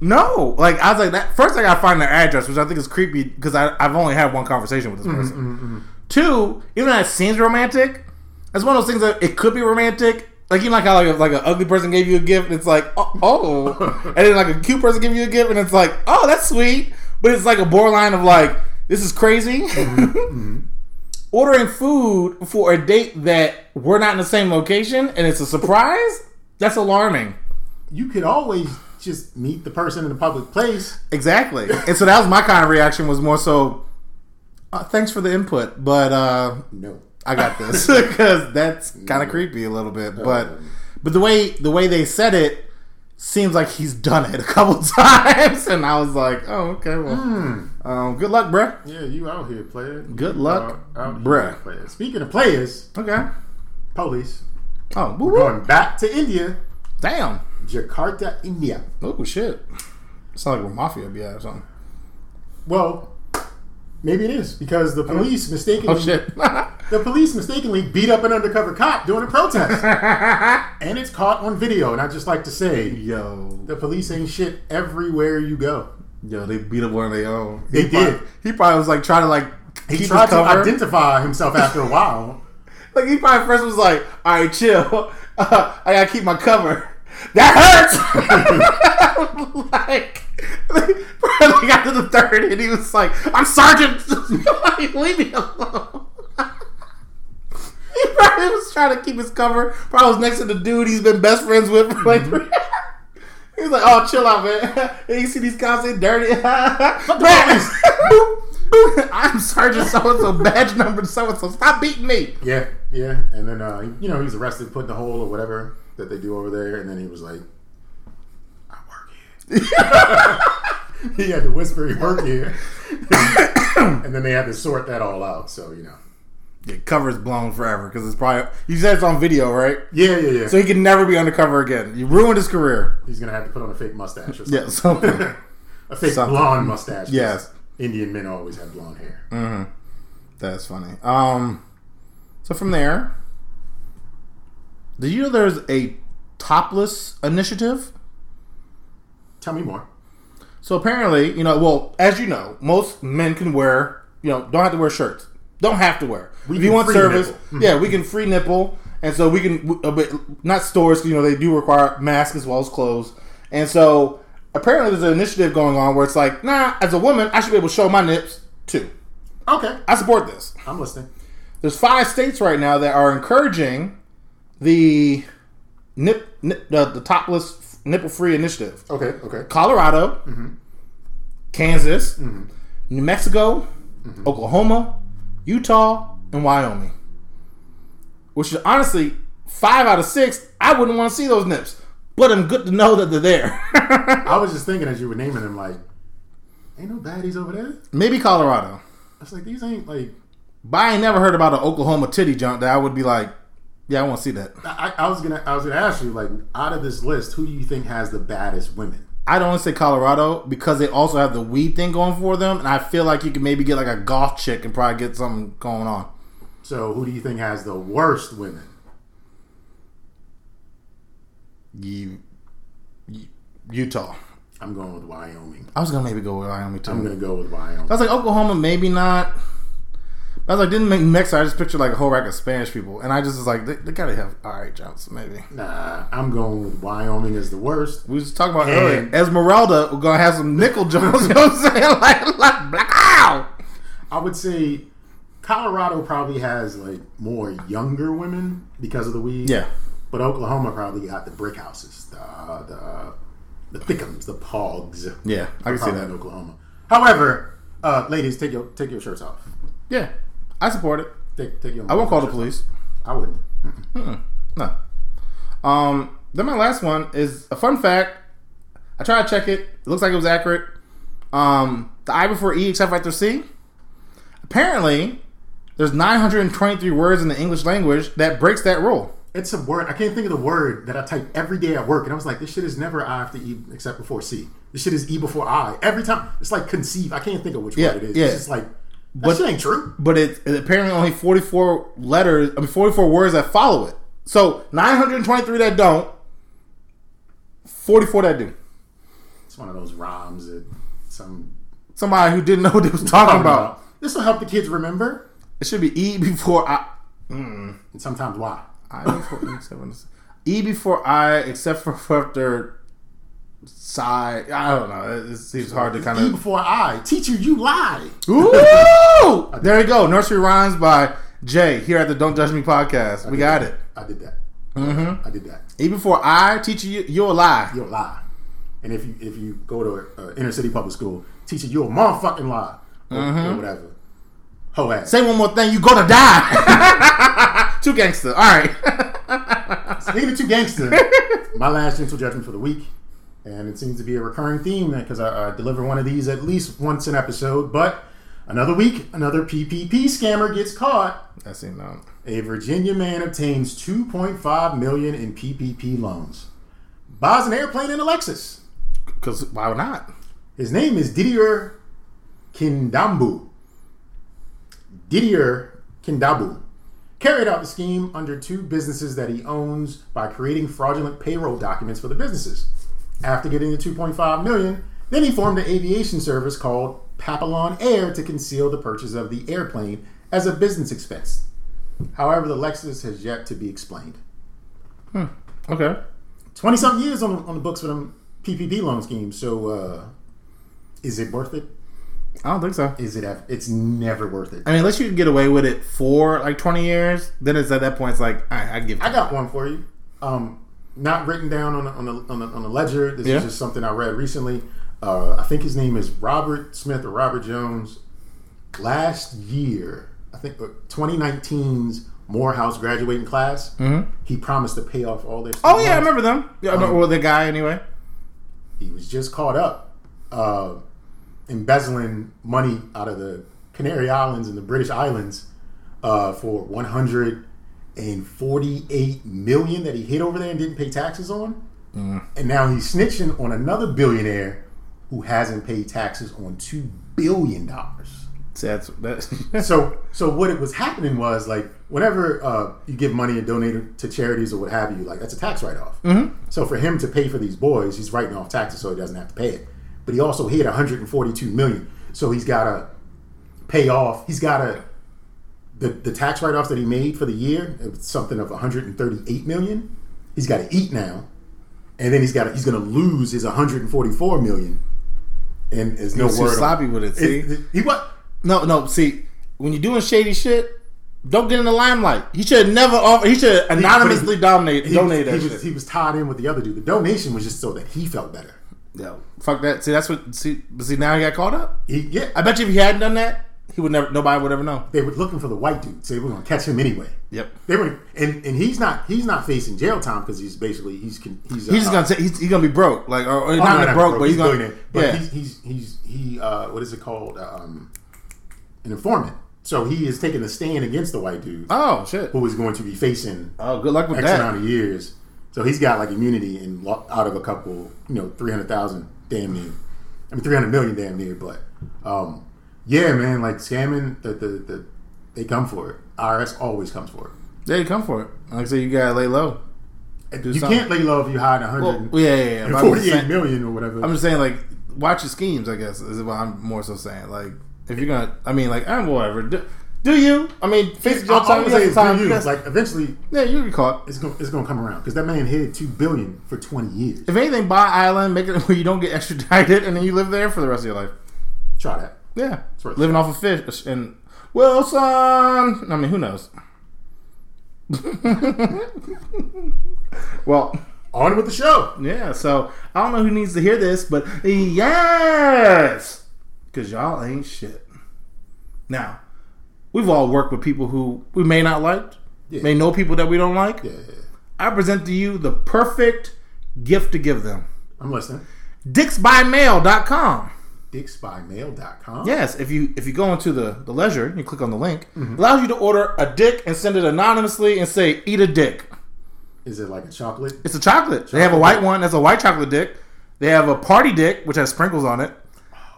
[0.00, 0.56] no.
[0.58, 2.88] Like, I was like, that first I gotta find their address, which I think is
[2.88, 5.36] creepy because I've only had one conversation with this mm-hmm, person.
[5.36, 5.78] Mm-hmm, mm-hmm.
[6.08, 8.04] Two, even though that seems romantic,
[8.52, 10.28] that's one of those things that it could be romantic.
[10.54, 12.46] Like, you know, like how like, if, like an ugly person gave you a gift,
[12.46, 14.02] and it's like, oh, oh.
[14.16, 16.48] and then like a cute person give you a gift, and it's like, oh, that's
[16.48, 16.92] sweet.
[17.20, 18.56] But it's like a borderline of like,
[18.86, 19.66] this is crazy.
[21.34, 25.46] ordering food for a date that we're not in the same location and it's a
[25.46, 26.22] surprise,
[26.58, 27.34] that's alarming.
[27.90, 28.68] You could always
[29.00, 31.00] just meet the person in a public place.
[31.10, 31.68] Exactly.
[31.88, 33.84] and so that was my kind of reaction was more so
[34.72, 37.02] uh, thanks for the input, but uh No.
[37.26, 40.48] I got this because that's kind of creepy a little bit, but
[41.02, 42.70] but the way the way they said it
[43.16, 47.14] seems like he's done it a couple times and I was like, "Oh, okay, well.
[47.84, 50.02] Um, good luck, bruh." Yeah, you out here, player.
[50.02, 51.62] Good You luck, out, out bruh.
[51.62, 51.88] Player.
[51.88, 53.26] Speaking of players, Okay.
[53.94, 54.42] police
[54.96, 55.38] Oh, woo woo.
[55.38, 56.56] going back to India,
[57.00, 57.40] Damn.
[57.66, 58.82] Jakarta, India.
[59.02, 59.64] Oh shit.
[60.34, 61.62] Sound like we're mafia be at or something.
[62.66, 63.13] Well,
[64.04, 66.32] maybe it is because the police mistakenly Oh shit.
[66.90, 69.82] the police mistakenly beat up an undercover cop during a protest,
[70.80, 71.92] and it's caught on video.
[71.92, 75.88] And I just like to say, Yo, the police ain't shit everywhere you go.
[76.28, 77.64] yo, they beat up one of their own.
[77.70, 78.20] They he probably- did.
[78.42, 79.46] he probably was like trying to like
[79.88, 82.42] He keep tried to identify himself after a while.
[82.94, 85.12] like he probably first was like, "All right, chill.
[85.36, 86.88] Uh, I gotta keep my cover."
[87.34, 87.96] That hurts.
[89.72, 90.24] like,
[90.68, 94.08] probably got to the third, and he was like, "I'm Sergeant.
[94.08, 96.06] like, leave me alone."
[97.96, 99.70] He probably was trying to keep his cover.
[99.70, 102.44] Probably was next to the dude he's been best friends with for like three.
[103.54, 104.96] He was like, "Oh, chill out, man.
[105.08, 106.34] you see these cops they dirty."
[109.12, 111.50] I'm Sergeant so and so, badge number so and so.
[111.50, 112.34] Stop beating me.
[112.42, 113.22] Yeah, yeah.
[113.32, 116.18] And then uh, you know he's arrested, put in the hole or whatever that they
[116.18, 117.40] do over there, and then he was like,
[118.70, 119.10] "I work
[119.48, 122.54] here." he had to whisper, "He work here,"
[123.76, 125.50] and then they had to sort that all out.
[125.50, 125.94] So you know,
[126.66, 129.78] Yeah, cover's blown forever because it's probably you said it's on video, right?
[129.92, 130.46] yeah, yeah, yeah.
[130.48, 131.94] So he can never be undercover again.
[131.96, 133.00] You ruined his career.
[133.06, 134.54] he's gonna have to put on a fake mustache or something.
[134.54, 135.10] Yeah, something.
[135.90, 136.34] a fake Something.
[136.36, 137.10] blonde mustache.
[137.10, 137.50] Yes.
[137.78, 139.68] Indian men always have blonde hair.
[140.38, 140.94] That's funny.
[141.02, 141.62] Um,
[142.42, 143.16] so from there,
[144.98, 145.96] did you know there's a
[146.38, 147.92] topless initiative?
[149.40, 149.88] Tell me more.
[150.60, 154.62] So apparently, you know, well, as you know, most men can wear, you know, don't
[154.62, 155.26] have to wear shirts.
[155.60, 156.32] Don't have to wear.
[156.48, 157.62] We if you want service, nipple.
[157.62, 160.10] yeah, we can free nipple, and so we can, uh, but
[160.44, 161.04] not stores.
[161.04, 163.12] You know, they do require masks as well as clothes,
[163.50, 164.20] and so
[164.54, 167.50] apparently there's an initiative going on where it's like, nah, as a woman, I should
[167.50, 168.90] be able to show my nips too.
[169.46, 170.54] Okay, I support this.
[170.66, 171.10] I'm listening.
[171.60, 173.98] There's five states right now that are encouraging
[174.64, 175.24] the
[175.94, 178.84] nip, nip the, the topless nipple free initiative.
[178.90, 179.46] Okay, okay.
[179.48, 180.54] Colorado, mm-hmm.
[181.52, 182.44] Kansas, mm-hmm.
[182.90, 183.68] New Mexico,
[184.02, 184.26] mm-hmm.
[184.26, 184.98] Oklahoma,
[185.44, 186.92] Utah, and Wyoming.
[188.32, 189.14] Which is honestly
[189.46, 190.48] five out of six.
[190.60, 191.80] I wouldn't want to see those nips,
[192.16, 193.60] but I'm good to know that they're there.
[193.74, 195.76] I was just thinking as you were naming them, like,
[196.78, 197.74] ain't no baddies over there.
[197.92, 198.80] Maybe Colorado,
[199.20, 200.10] I was like, these ain't like.
[200.64, 203.30] but I ain't never heard about an Oklahoma titty jump that I would be like,
[203.88, 204.52] yeah, I want to see that.
[204.64, 207.46] I, I was gonna, I was gonna ask you, like, out of this list, who
[207.46, 209.06] do you think has the baddest women?
[209.26, 212.68] I'd only say Colorado because they also have the weed thing going for them, and
[212.68, 215.54] I feel like you could maybe get like a golf chick and probably get something
[215.58, 216.10] going on.
[216.62, 218.62] So who do you think has the worst women?
[221.78, 222.20] You,
[223.70, 224.14] Utah.
[224.60, 225.68] I'm going with Wyoming.
[225.74, 226.90] I was gonna maybe go with Wyoming too.
[226.90, 227.80] I'm gonna go with Wyoming.
[227.80, 229.32] I was like Oklahoma, maybe not.
[230.46, 231.40] I was like, didn't make Mexico.
[231.40, 233.64] I just pictured like a whole rack of Spanish people, and I just was like,
[233.64, 235.42] they, they gotta have all right jumps, maybe.
[235.50, 238.06] Nah, I'm going with Wyoming as the worst.
[238.08, 239.08] We was talking about earlier.
[239.14, 241.22] Esmeralda, we're gonna have some nickel jumps.
[241.22, 241.82] you know what I'm saying?
[242.00, 243.48] Like, like, black, ow!
[244.12, 244.82] I would say
[245.40, 249.48] Colorado probably has like more younger women because of the weed.
[249.48, 249.66] Yeah,
[250.10, 252.18] But Oklahoma probably got the brick houses, the
[252.68, 255.06] the the thickums, the pogs.
[255.24, 256.12] yeah, I can see that in.
[256.12, 256.54] Oklahoma.
[256.90, 259.40] However, uh, ladies, take your take your shirts off.
[259.88, 260.10] Yeah,
[260.60, 261.08] I support it.
[261.36, 261.90] Take, take your.
[261.90, 262.62] I won't call the police.
[263.04, 263.38] I wouldn't.
[264.56, 264.76] No.
[265.62, 266.18] Um.
[266.32, 268.16] Then my last one is a fun fact.
[268.98, 269.60] I tried to check it.
[269.60, 270.62] It looks like it was accurate.
[271.32, 273.42] Um, the I before E except after C.
[274.42, 275.20] Apparently,
[275.76, 279.16] there's 923 words in the English language that breaks that rule.
[279.34, 279.88] It's a word.
[279.88, 282.14] I can't think of the word that I type every day at work, and I
[282.14, 284.48] was like, "This shit is never I after E except before C.
[284.72, 287.12] This shit is E before I every time." It's like conceive.
[287.12, 288.16] I can't think of which Yeah, word it is.
[288.16, 288.26] yeah.
[288.26, 288.64] It's just like
[289.14, 289.94] But- shit ain't true.
[289.98, 292.50] But it, it apparently only 44 letters.
[292.56, 293.94] I mean, 44 words that follow it.
[294.24, 296.08] So 923 that don't.
[297.66, 298.54] 44 that do.
[299.46, 300.64] It's one of those rhymes that
[301.08, 301.50] some
[301.94, 303.82] Somebody who didn't know what they was talking about.
[304.00, 306.86] This will help the kids remember, It should be E before I.
[307.30, 307.78] Mm.
[307.92, 308.62] and sometimes why.
[308.90, 312.80] I before E E before I except for after
[313.66, 314.50] side.
[314.50, 315.32] I don't know.
[315.32, 316.32] It seems hard to kind E of.
[316.32, 317.00] before I.
[317.04, 318.08] Teacher, you lie.
[318.28, 319.50] Ooh!
[319.62, 320.06] There you go.
[320.06, 323.30] Nursery rhymes by Jay here at the Don't Judge Me podcast.
[323.30, 323.74] We got it.
[323.96, 324.34] I did that.
[324.74, 325.26] Mm-hmm.
[325.26, 325.62] I did that.
[325.78, 327.70] E before I teacher you you'll lie.
[327.74, 328.20] You'll lie.
[328.82, 331.88] And if you if you go to uh, inner city public school, teacher, you're a
[331.88, 332.76] motherfucking lie
[333.10, 333.90] or, or whatever.
[334.72, 334.98] Ho ass.
[335.00, 335.06] Mm-hmm.
[335.06, 337.78] Say one more thing, you gonna die.
[337.82, 338.34] Too gangster.
[338.34, 340.02] All right.
[340.02, 340.90] Speaking of two gangster,
[341.56, 342.84] my last gentle judgment for the week,
[343.44, 346.28] and it seems to be a recurring theme because I, I deliver one of these
[346.28, 347.72] at least once an episode.
[347.72, 348.04] But
[348.46, 351.38] another week, another PPP scammer gets caught.
[351.44, 351.62] That's.
[351.62, 352.00] No.
[352.26, 356.46] A Virginia man obtains 2.5 million in PPP loans,
[357.20, 358.60] buys an airplane and a Lexus.
[359.04, 360.10] Because why not?
[360.56, 361.80] His name is Didier
[362.54, 363.48] Kindambu.
[365.10, 366.62] Didier Kindambu
[367.18, 372.00] carried out the scheme under two businesses that he owns by creating fraudulent payroll documents
[372.00, 372.68] for the businesses.
[373.22, 378.22] After getting the 2.5 million, then he formed an aviation service called Papillon Air to
[378.22, 381.46] conceal the purchase of the airplane as a business expense.
[382.14, 384.18] However, the Lexus has yet to be explained.
[385.68, 386.00] Okay.
[386.56, 389.32] 20 something years on, on the books for them PPP loan scheme.
[389.32, 390.04] So, uh,
[391.02, 391.64] is it worth it?
[392.44, 392.94] I don't think so.
[392.98, 393.24] Is it?
[393.48, 394.64] It's never worth it.
[394.66, 397.70] I mean, unless you can get away with it for like 20 years, then it's
[397.70, 399.84] at that point, it's like, all right, I give I got one for you.
[400.20, 400.63] Um,
[400.96, 403.14] not written down on the, on the, on the, on the ledger.
[403.16, 403.36] This Yeah.
[403.36, 404.62] is just something I read recently.
[405.02, 407.98] Uh, I think his name is Robert Smith or Robert Jones.
[408.78, 413.76] Last year, I think uh, 2019's Morehouse graduating class,
[414.24, 415.52] he promised to pay off all their.
[415.52, 415.66] Mm-hmm.
[415.66, 416.48] Oh, yeah, I remember them.
[416.62, 417.80] Yeah, I remember well, the guy anyway.
[418.78, 419.94] he was just caught up
[420.32, 420.74] uh,
[421.48, 425.46] embezzling money out of the Canary Islands and the British Islands
[426.02, 426.62] uh, for
[427.96, 431.66] 148 million that he hid over there and didn't pay taxes on.
[432.36, 434.64] And now he's snitching on another billionaire
[435.10, 438.26] who hasn't paid taxes on two billion dollars.
[438.60, 439.32] That's, that's
[439.66, 443.76] So, so what it was happening was like whenever uh, you give money and donate
[443.76, 446.02] it to charities or what have you, like that's a tax write off.
[446.02, 446.34] Mm-hmm.
[446.50, 449.16] So for him to pay for these boys, he's writing off taxes so he doesn't
[449.16, 449.68] have to pay it.
[450.04, 452.88] But he also hit 142 million, so he's got to
[453.68, 454.26] pay off.
[454.26, 454.84] He's got to
[455.78, 457.76] the the tax write offs that he made for the year.
[457.82, 459.96] It was something of 138 million.
[460.34, 461.26] He's got to eat now,
[461.98, 464.80] and then he's got to, he's going to lose his 144 million.
[465.72, 466.56] And there's no was too word.
[466.56, 467.38] sloppy with it, see?
[467.40, 468.12] It- he what?
[468.42, 468.86] no, no.
[468.86, 470.70] See, when you're doing shady shit,
[471.28, 472.24] don't get in the limelight.
[472.34, 473.28] He should never offered.
[473.28, 476.48] He should anonymously dominate, he, donated he that was, he was tied in with the
[476.48, 476.76] other dude.
[476.76, 478.54] The donation was just so that he felt better.
[478.94, 479.82] Yo, fuck that.
[479.82, 480.34] See, that's what.
[480.34, 481.82] See, see, now he got caught up.
[481.88, 484.10] He, yeah, I bet you if he hadn't done that, he would never.
[484.10, 484.84] Nobody would ever know.
[484.92, 487.08] they were looking for the white dude, so they were going to catch him anyway.
[487.30, 487.52] Yep.
[487.66, 491.22] They were, and and he's not he's not facing jail time because he's basically he's
[491.22, 493.56] he's He's just uh, gonna say he's, he's gonna be broke, like or, or oh,
[493.56, 494.50] not, no, not broke, but he's, gonna.
[494.50, 494.78] billionaire.
[494.92, 497.90] But yeah, he's, he's he's he uh what is it called um
[498.84, 499.36] an informant.
[499.64, 502.30] So he is taking a stand against the white dude oh shit.
[502.30, 504.40] who is going to be facing Oh, good luck with X that.
[504.40, 505.14] amount of years.
[505.52, 508.68] So he's got like immunity and lo- out of a couple, you know, three hundred
[508.68, 509.72] thousand damn near.
[510.30, 511.34] I mean, three hundred million, damn near.
[511.34, 511.60] But
[512.04, 512.44] um,
[512.86, 514.84] yeah, man, like scamming, the, the the
[515.34, 515.96] they come for it.
[516.16, 517.32] IRS always comes for it.
[517.66, 518.28] Yeah, you come for it.
[518.50, 519.60] Like I said, you gotta lay low.
[520.30, 520.78] Do you something.
[520.78, 522.76] can't lay low if you hide a Well, hundred yeah, yeah, yeah.
[522.76, 524.02] I'm forty-eight saying- million or whatever.
[524.02, 524.56] I'm just saying, like,
[524.96, 525.68] watch your schemes.
[525.68, 527.28] I guess is what I'm more so saying.
[527.30, 527.52] Like,
[527.88, 529.42] if you're gonna, I mean, like, I'm whatever.
[529.42, 529.64] Do,
[530.02, 530.48] do you?
[530.60, 531.62] I mean, face I'm time.
[531.64, 532.34] gonna say is do you.
[532.40, 534.06] Like eventually, yeah, you'll be caught.
[534.08, 537.20] it's gonna it's gonna come around because that man hid two billion for twenty years.
[537.26, 540.30] If anything, buy island, make it where you don't get extradited, and then you live
[540.30, 541.10] there for the rest of your life.
[541.78, 542.18] Try that.
[542.34, 544.16] Yeah, living off of fish uh, and
[544.52, 544.98] Wilson.
[545.00, 546.50] I mean, who knows?
[550.46, 550.76] well,
[551.12, 551.94] On with the show.
[552.00, 552.32] yeah.
[552.32, 556.26] So I don't know who needs to hear this, but yes,
[556.66, 557.86] because y'all ain't shit.
[558.88, 559.20] Now,
[559.92, 562.12] we've all worked with people who we may not like,
[562.50, 562.62] Yeah.
[562.62, 563.82] may know people that we don't like.
[563.84, 563.92] Yeah,
[564.58, 566.34] I present to you the perfect
[566.82, 567.66] gift to give them.
[568.00, 568.46] I'm listening.
[568.86, 570.50] Dicksbymail.com.
[570.94, 572.26] Dicksbymail.com.
[572.26, 575.08] Yes, if you if you go into the the leisure, you click on the link.
[575.16, 578.46] It allows you to order a dick and send it anonymously and say eat a
[578.46, 578.88] dick.
[579.64, 580.52] Is it like a chocolate?
[580.64, 581.32] It's a chocolate.
[581.32, 582.02] They have a white one.
[582.02, 582.96] That's a white chocolate dick.
[583.40, 585.32] They have a party dick which has sprinkles on it.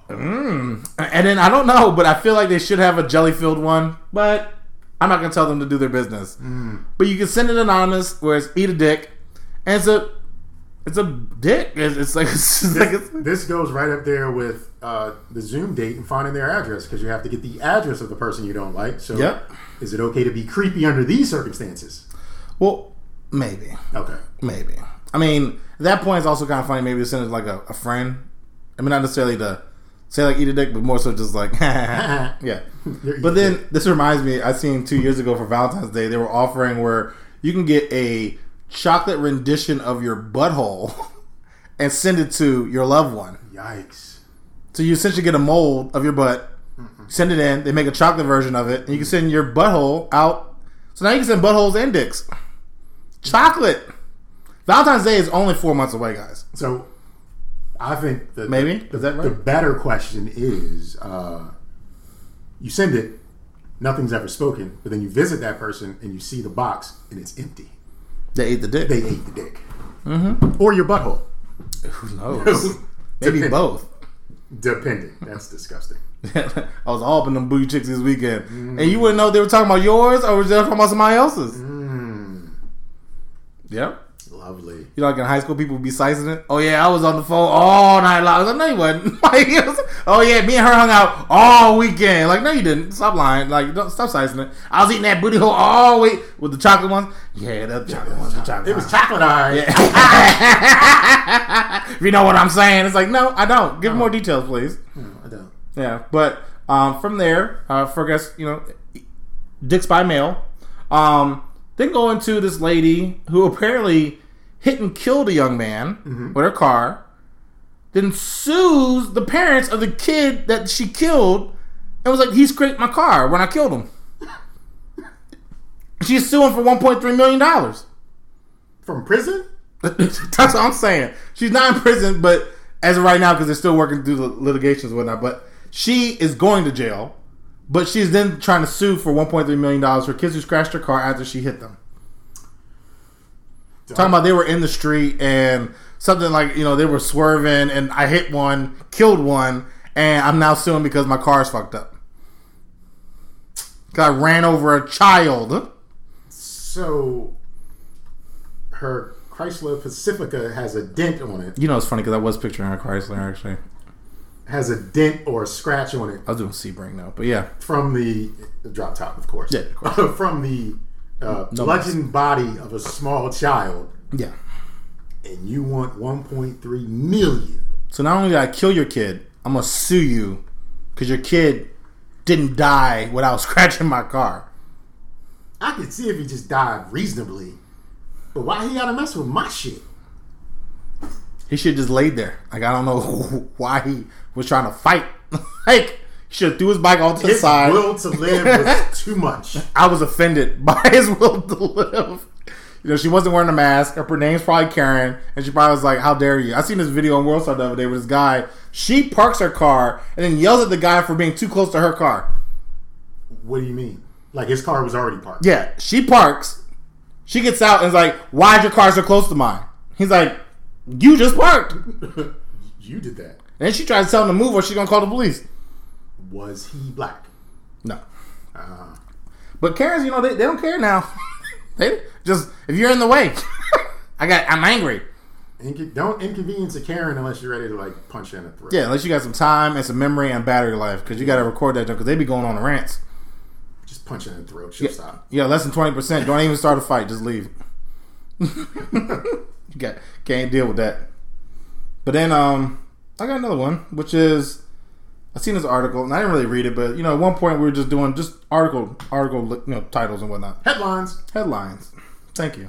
[0.09, 0.89] Mm.
[0.99, 3.59] And then I don't know, but I feel like they should have a jelly filled
[3.59, 3.99] one.
[4.15, 4.55] But
[4.99, 6.39] I'm not gonna tell them to do their business.
[6.97, 9.11] But you can send it anonymous, where it's eat a dick,
[9.67, 10.11] and it's a
[10.87, 11.05] it's a
[11.41, 11.73] dick.
[11.75, 15.43] It's, it's like it's just like it's, This goes right up there with uh, the
[15.43, 18.15] Zoom date and finding their address because you have to get the address of the
[18.17, 19.01] person you don't like.
[19.01, 19.51] So, Yep.
[19.81, 22.07] is it okay to be creepy under these circumstances?
[22.61, 22.93] well,
[23.33, 23.77] maybe.
[23.95, 24.17] Okay.
[24.41, 24.75] Maybe.
[25.13, 26.83] I mean, that point, is also kind of funny.
[26.83, 28.17] Maybe to send it like a, a friend.
[28.79, 29.63] I mean, not necessarily to
[30.09, 32.61] say like eat a dick, but more so just like yeah.
[33.21, 34.41] But then this reminds me.
[34.41, 37.93] I seen two years ago for Valentine's Day they were offering where you can get
[37.93, 38.39] a
[38.71, 40.95] chocolate rendition of your butthole
[41.79, 43.39] and send it to your loved one.
[43.53, 44.06] Yikes.
[44.77, 46.53] So you essentially get a mold of your butt,
[47.09, 47.65] send it in.
[47.65, 50.55] They make a chocolate version of it, and you can send your butthole out.
[50.93, 52.29] So now you can send buttholes and dicks.
[53.23, 53.89] Chocolate.
[54.67, 56.45] Valentine's Day is only four months away, guys.
[56.53, 56.85] So,
[57.81, 58.81] I think that Maybe?
[58.81, 59.23] the, Is that right?
[59.23, 61.53] the better question is uh,
[62.61, 63.13] you send it,
[63.81, 67.19] nothing's ever spoken, but then you visit that person and you see the box and
[67.19, 67.71] it's empty.
[68.35, 68.91] They ate the dick.
[68.91, 69.59] They ate the dick.
[70.05, 70.61] Mm-hmm.
[70.61, 71.23] Or your butthole.
[71.83, 72.77] Who knows?
[73.23, 73.96] Maybe both.
[74.61, 75.17] Depending.
[75.23, 75.99] That's disgusting.
[76.35, 79.33] I was all up in them booty chicks this weekend, and you wouldn't know if
[79.35, 81.57] they were talking about yours or was they talking about somebody else's.
[81.59, 82.51] Mm,
[83.71, 84.03] Yep.
[84.31, 84.86] lovely.
[84.97, 86.45] You know, like in high school, people would be sizing it.
[86.49, 88.35] Oh yeah, I was on the phone all night long.
[88.35, 89.23] I was like, no, you wasn't.
[89.27, 92.29] Like, was- oh yeah, me and her hung out all weekend.
[92.29, 92.93] Like, no, you didn't.
[92.93, 93.51] Stop lying.
[93.51, 94.49] Like, don't stop sizing it.
[94.71, 97.15] I was eating that booty hole all week with the chocolate ones.
[97.35, 98.35] Yeah, the chocolate ones.
[98.35, 98.69] The chocolate.
[98.69, 99.65] It was chocolate eye.
[101.93, 103.81] if you know what I'm saying, it's like, no, I don't.
[103.83, 104.79] Give more details, please.
[104.95, 105.51] No, I don't.
[105.77, 108.63] Yeah, but um, from there, uh, for guess you know,
[109.67, 110.43] dicks by mail.
[110.91, 111.43] Um,
[111.77, 114.21] then go into this lady who apparently
[114.67, 116.33] hit and killed a young man mm-hmm.
[116.33, 117.07] with her car.
[117.93, 121.57] Then sues the parents of the kid that she killed,
[122.05, 123.89] and was like, "He scraped my car when I killed him."
[126.03, 127.87] She's suing for 1.3 million dollars.
[128.83, 129.47] From prison?
[129.81, 131.15] That's what I'm saying.
[131.35, 132.49] She's not in prison, but
[132.83, 135.23] as of right now, because they're still working through the litigations and whatnot.
[135.23, 137.17] But she is going to jail.
[137.69, 140.81] But she's then trying to sue for 1.3 million dollars for kids who scratched her
[140.81, 141.79] car after she hit them.
[143.89, 147.71] Talking about they were in the street and something like you know they were swerving
[147.71, 151.95] and I hit one, killed one, and I'm now suing because my car's fucked up.
[153.95, 155.71] 'Cause I ran over a child.
[156.29, 157.35] So
[158.73, 161.59] her Chrysler Pacifica has a dent on it.
[161.59, 163.57] You know it's funny because I was picturing a Chrysler actually.
[164.47, 167.49] Has a dent or a scratch on it I was doing Sebring now, but yeah.
[167.59, 168.31] from the,
[168.63, 169.53] the drop top, of course.
[169.53, 170.17] Yeah, of course.
[170.17, 170.77] from the
[171.21, 174.33] uh, bludgeoned body of a small child, Yeah.
[175.25, 177.65] and you want 1.3 million.
[177.89, 180.45] So not only did I kill your kid, I'm gonna sue you
[180.95, 181.71] because your kid
[182.25, 184.49] didn't die without scratching my car.
[185.61, 187.55] I could see if he just died reasonably,
[188.35, 189.81] but why he gotta mess with my shit?
[191.49, 192.41] He should have just laid there.
[192.53, 193.01] Like I don't know
[193.57, 195.05] why he was trying to fight.
[195.67, 197.73] like should have threw his bike off to the His side.
[197.73, 199.57] will to live was too much.
[199.75, 202.27] I was offended by his will to live.
[202.83, 203.95] You know, she wasn't wearing a mask.
[203.95, 206.89] Her name's probably Karen, and she probably was like, "How dare you?" I seen this
[206.89, 208.45] video on Worldstar the other day with this guy.
[208.71, 211.81] She parks her car and then yells at the guy for being too close to
[211.81, 212.33] her car.
[213.43, 214.05] What do you mean?
[214.33, 215.45] Like his car was already parked.
[215.47, 216.63] Yeah, she parks.
[217.25, 219.63] She gets out and is like, "Why'd your car so close to mine?"
[219.97, 220.37] He's like,
[220.87, 221.75] "You just parked."
[222.79, 223.41] You did that.
[223.59, 225.45] And then she tried to tell him to move or she's gonna call the police.
[226.37, 227.25] Was he black?
[227.83, 227.99] No.
[228.55, 228.95] Uh,
[229.59, 231.09] But Karens, you know, they, they don't care now.
[231.79, 233.33] they just if you're in the way.
[234.19, 235.01] I got I'm angry.
[235.63, 238.71] inco- don't inconvenience a Karen unless you're ready to like punch in the throat.
[238.75, 241.37] Yeah, unless you got some time and some memory and battery life, because you got
[241.37, 243.01] to record that because they be going on rants.
[243.87, 244.75] Just punch her in the throat.
[244.75, 245.27] She'll stop.
[245.31, 246.27] Yeah, less than twenty percent.
[246.27, 247.09] Don't even start a fight.
[247.09, 247.49] Just leave.
[248.41, 248.67] you
[249.79, 249.97] got
[250.27, 250.99] can't deal with that.
[252.05, 252.87] But then um,
[253.19, 254.63] I got another one, which is
[255.37, 257.35] I seen this article and I didn't really read it, but you know, at one
[257.35, 260.63] point we were just doing just article article you know titles and whatnot.
[260.65, 261.23] Headlines.
[261.35, 261.93] Headlines.
[262.35, 262.69] Thank you.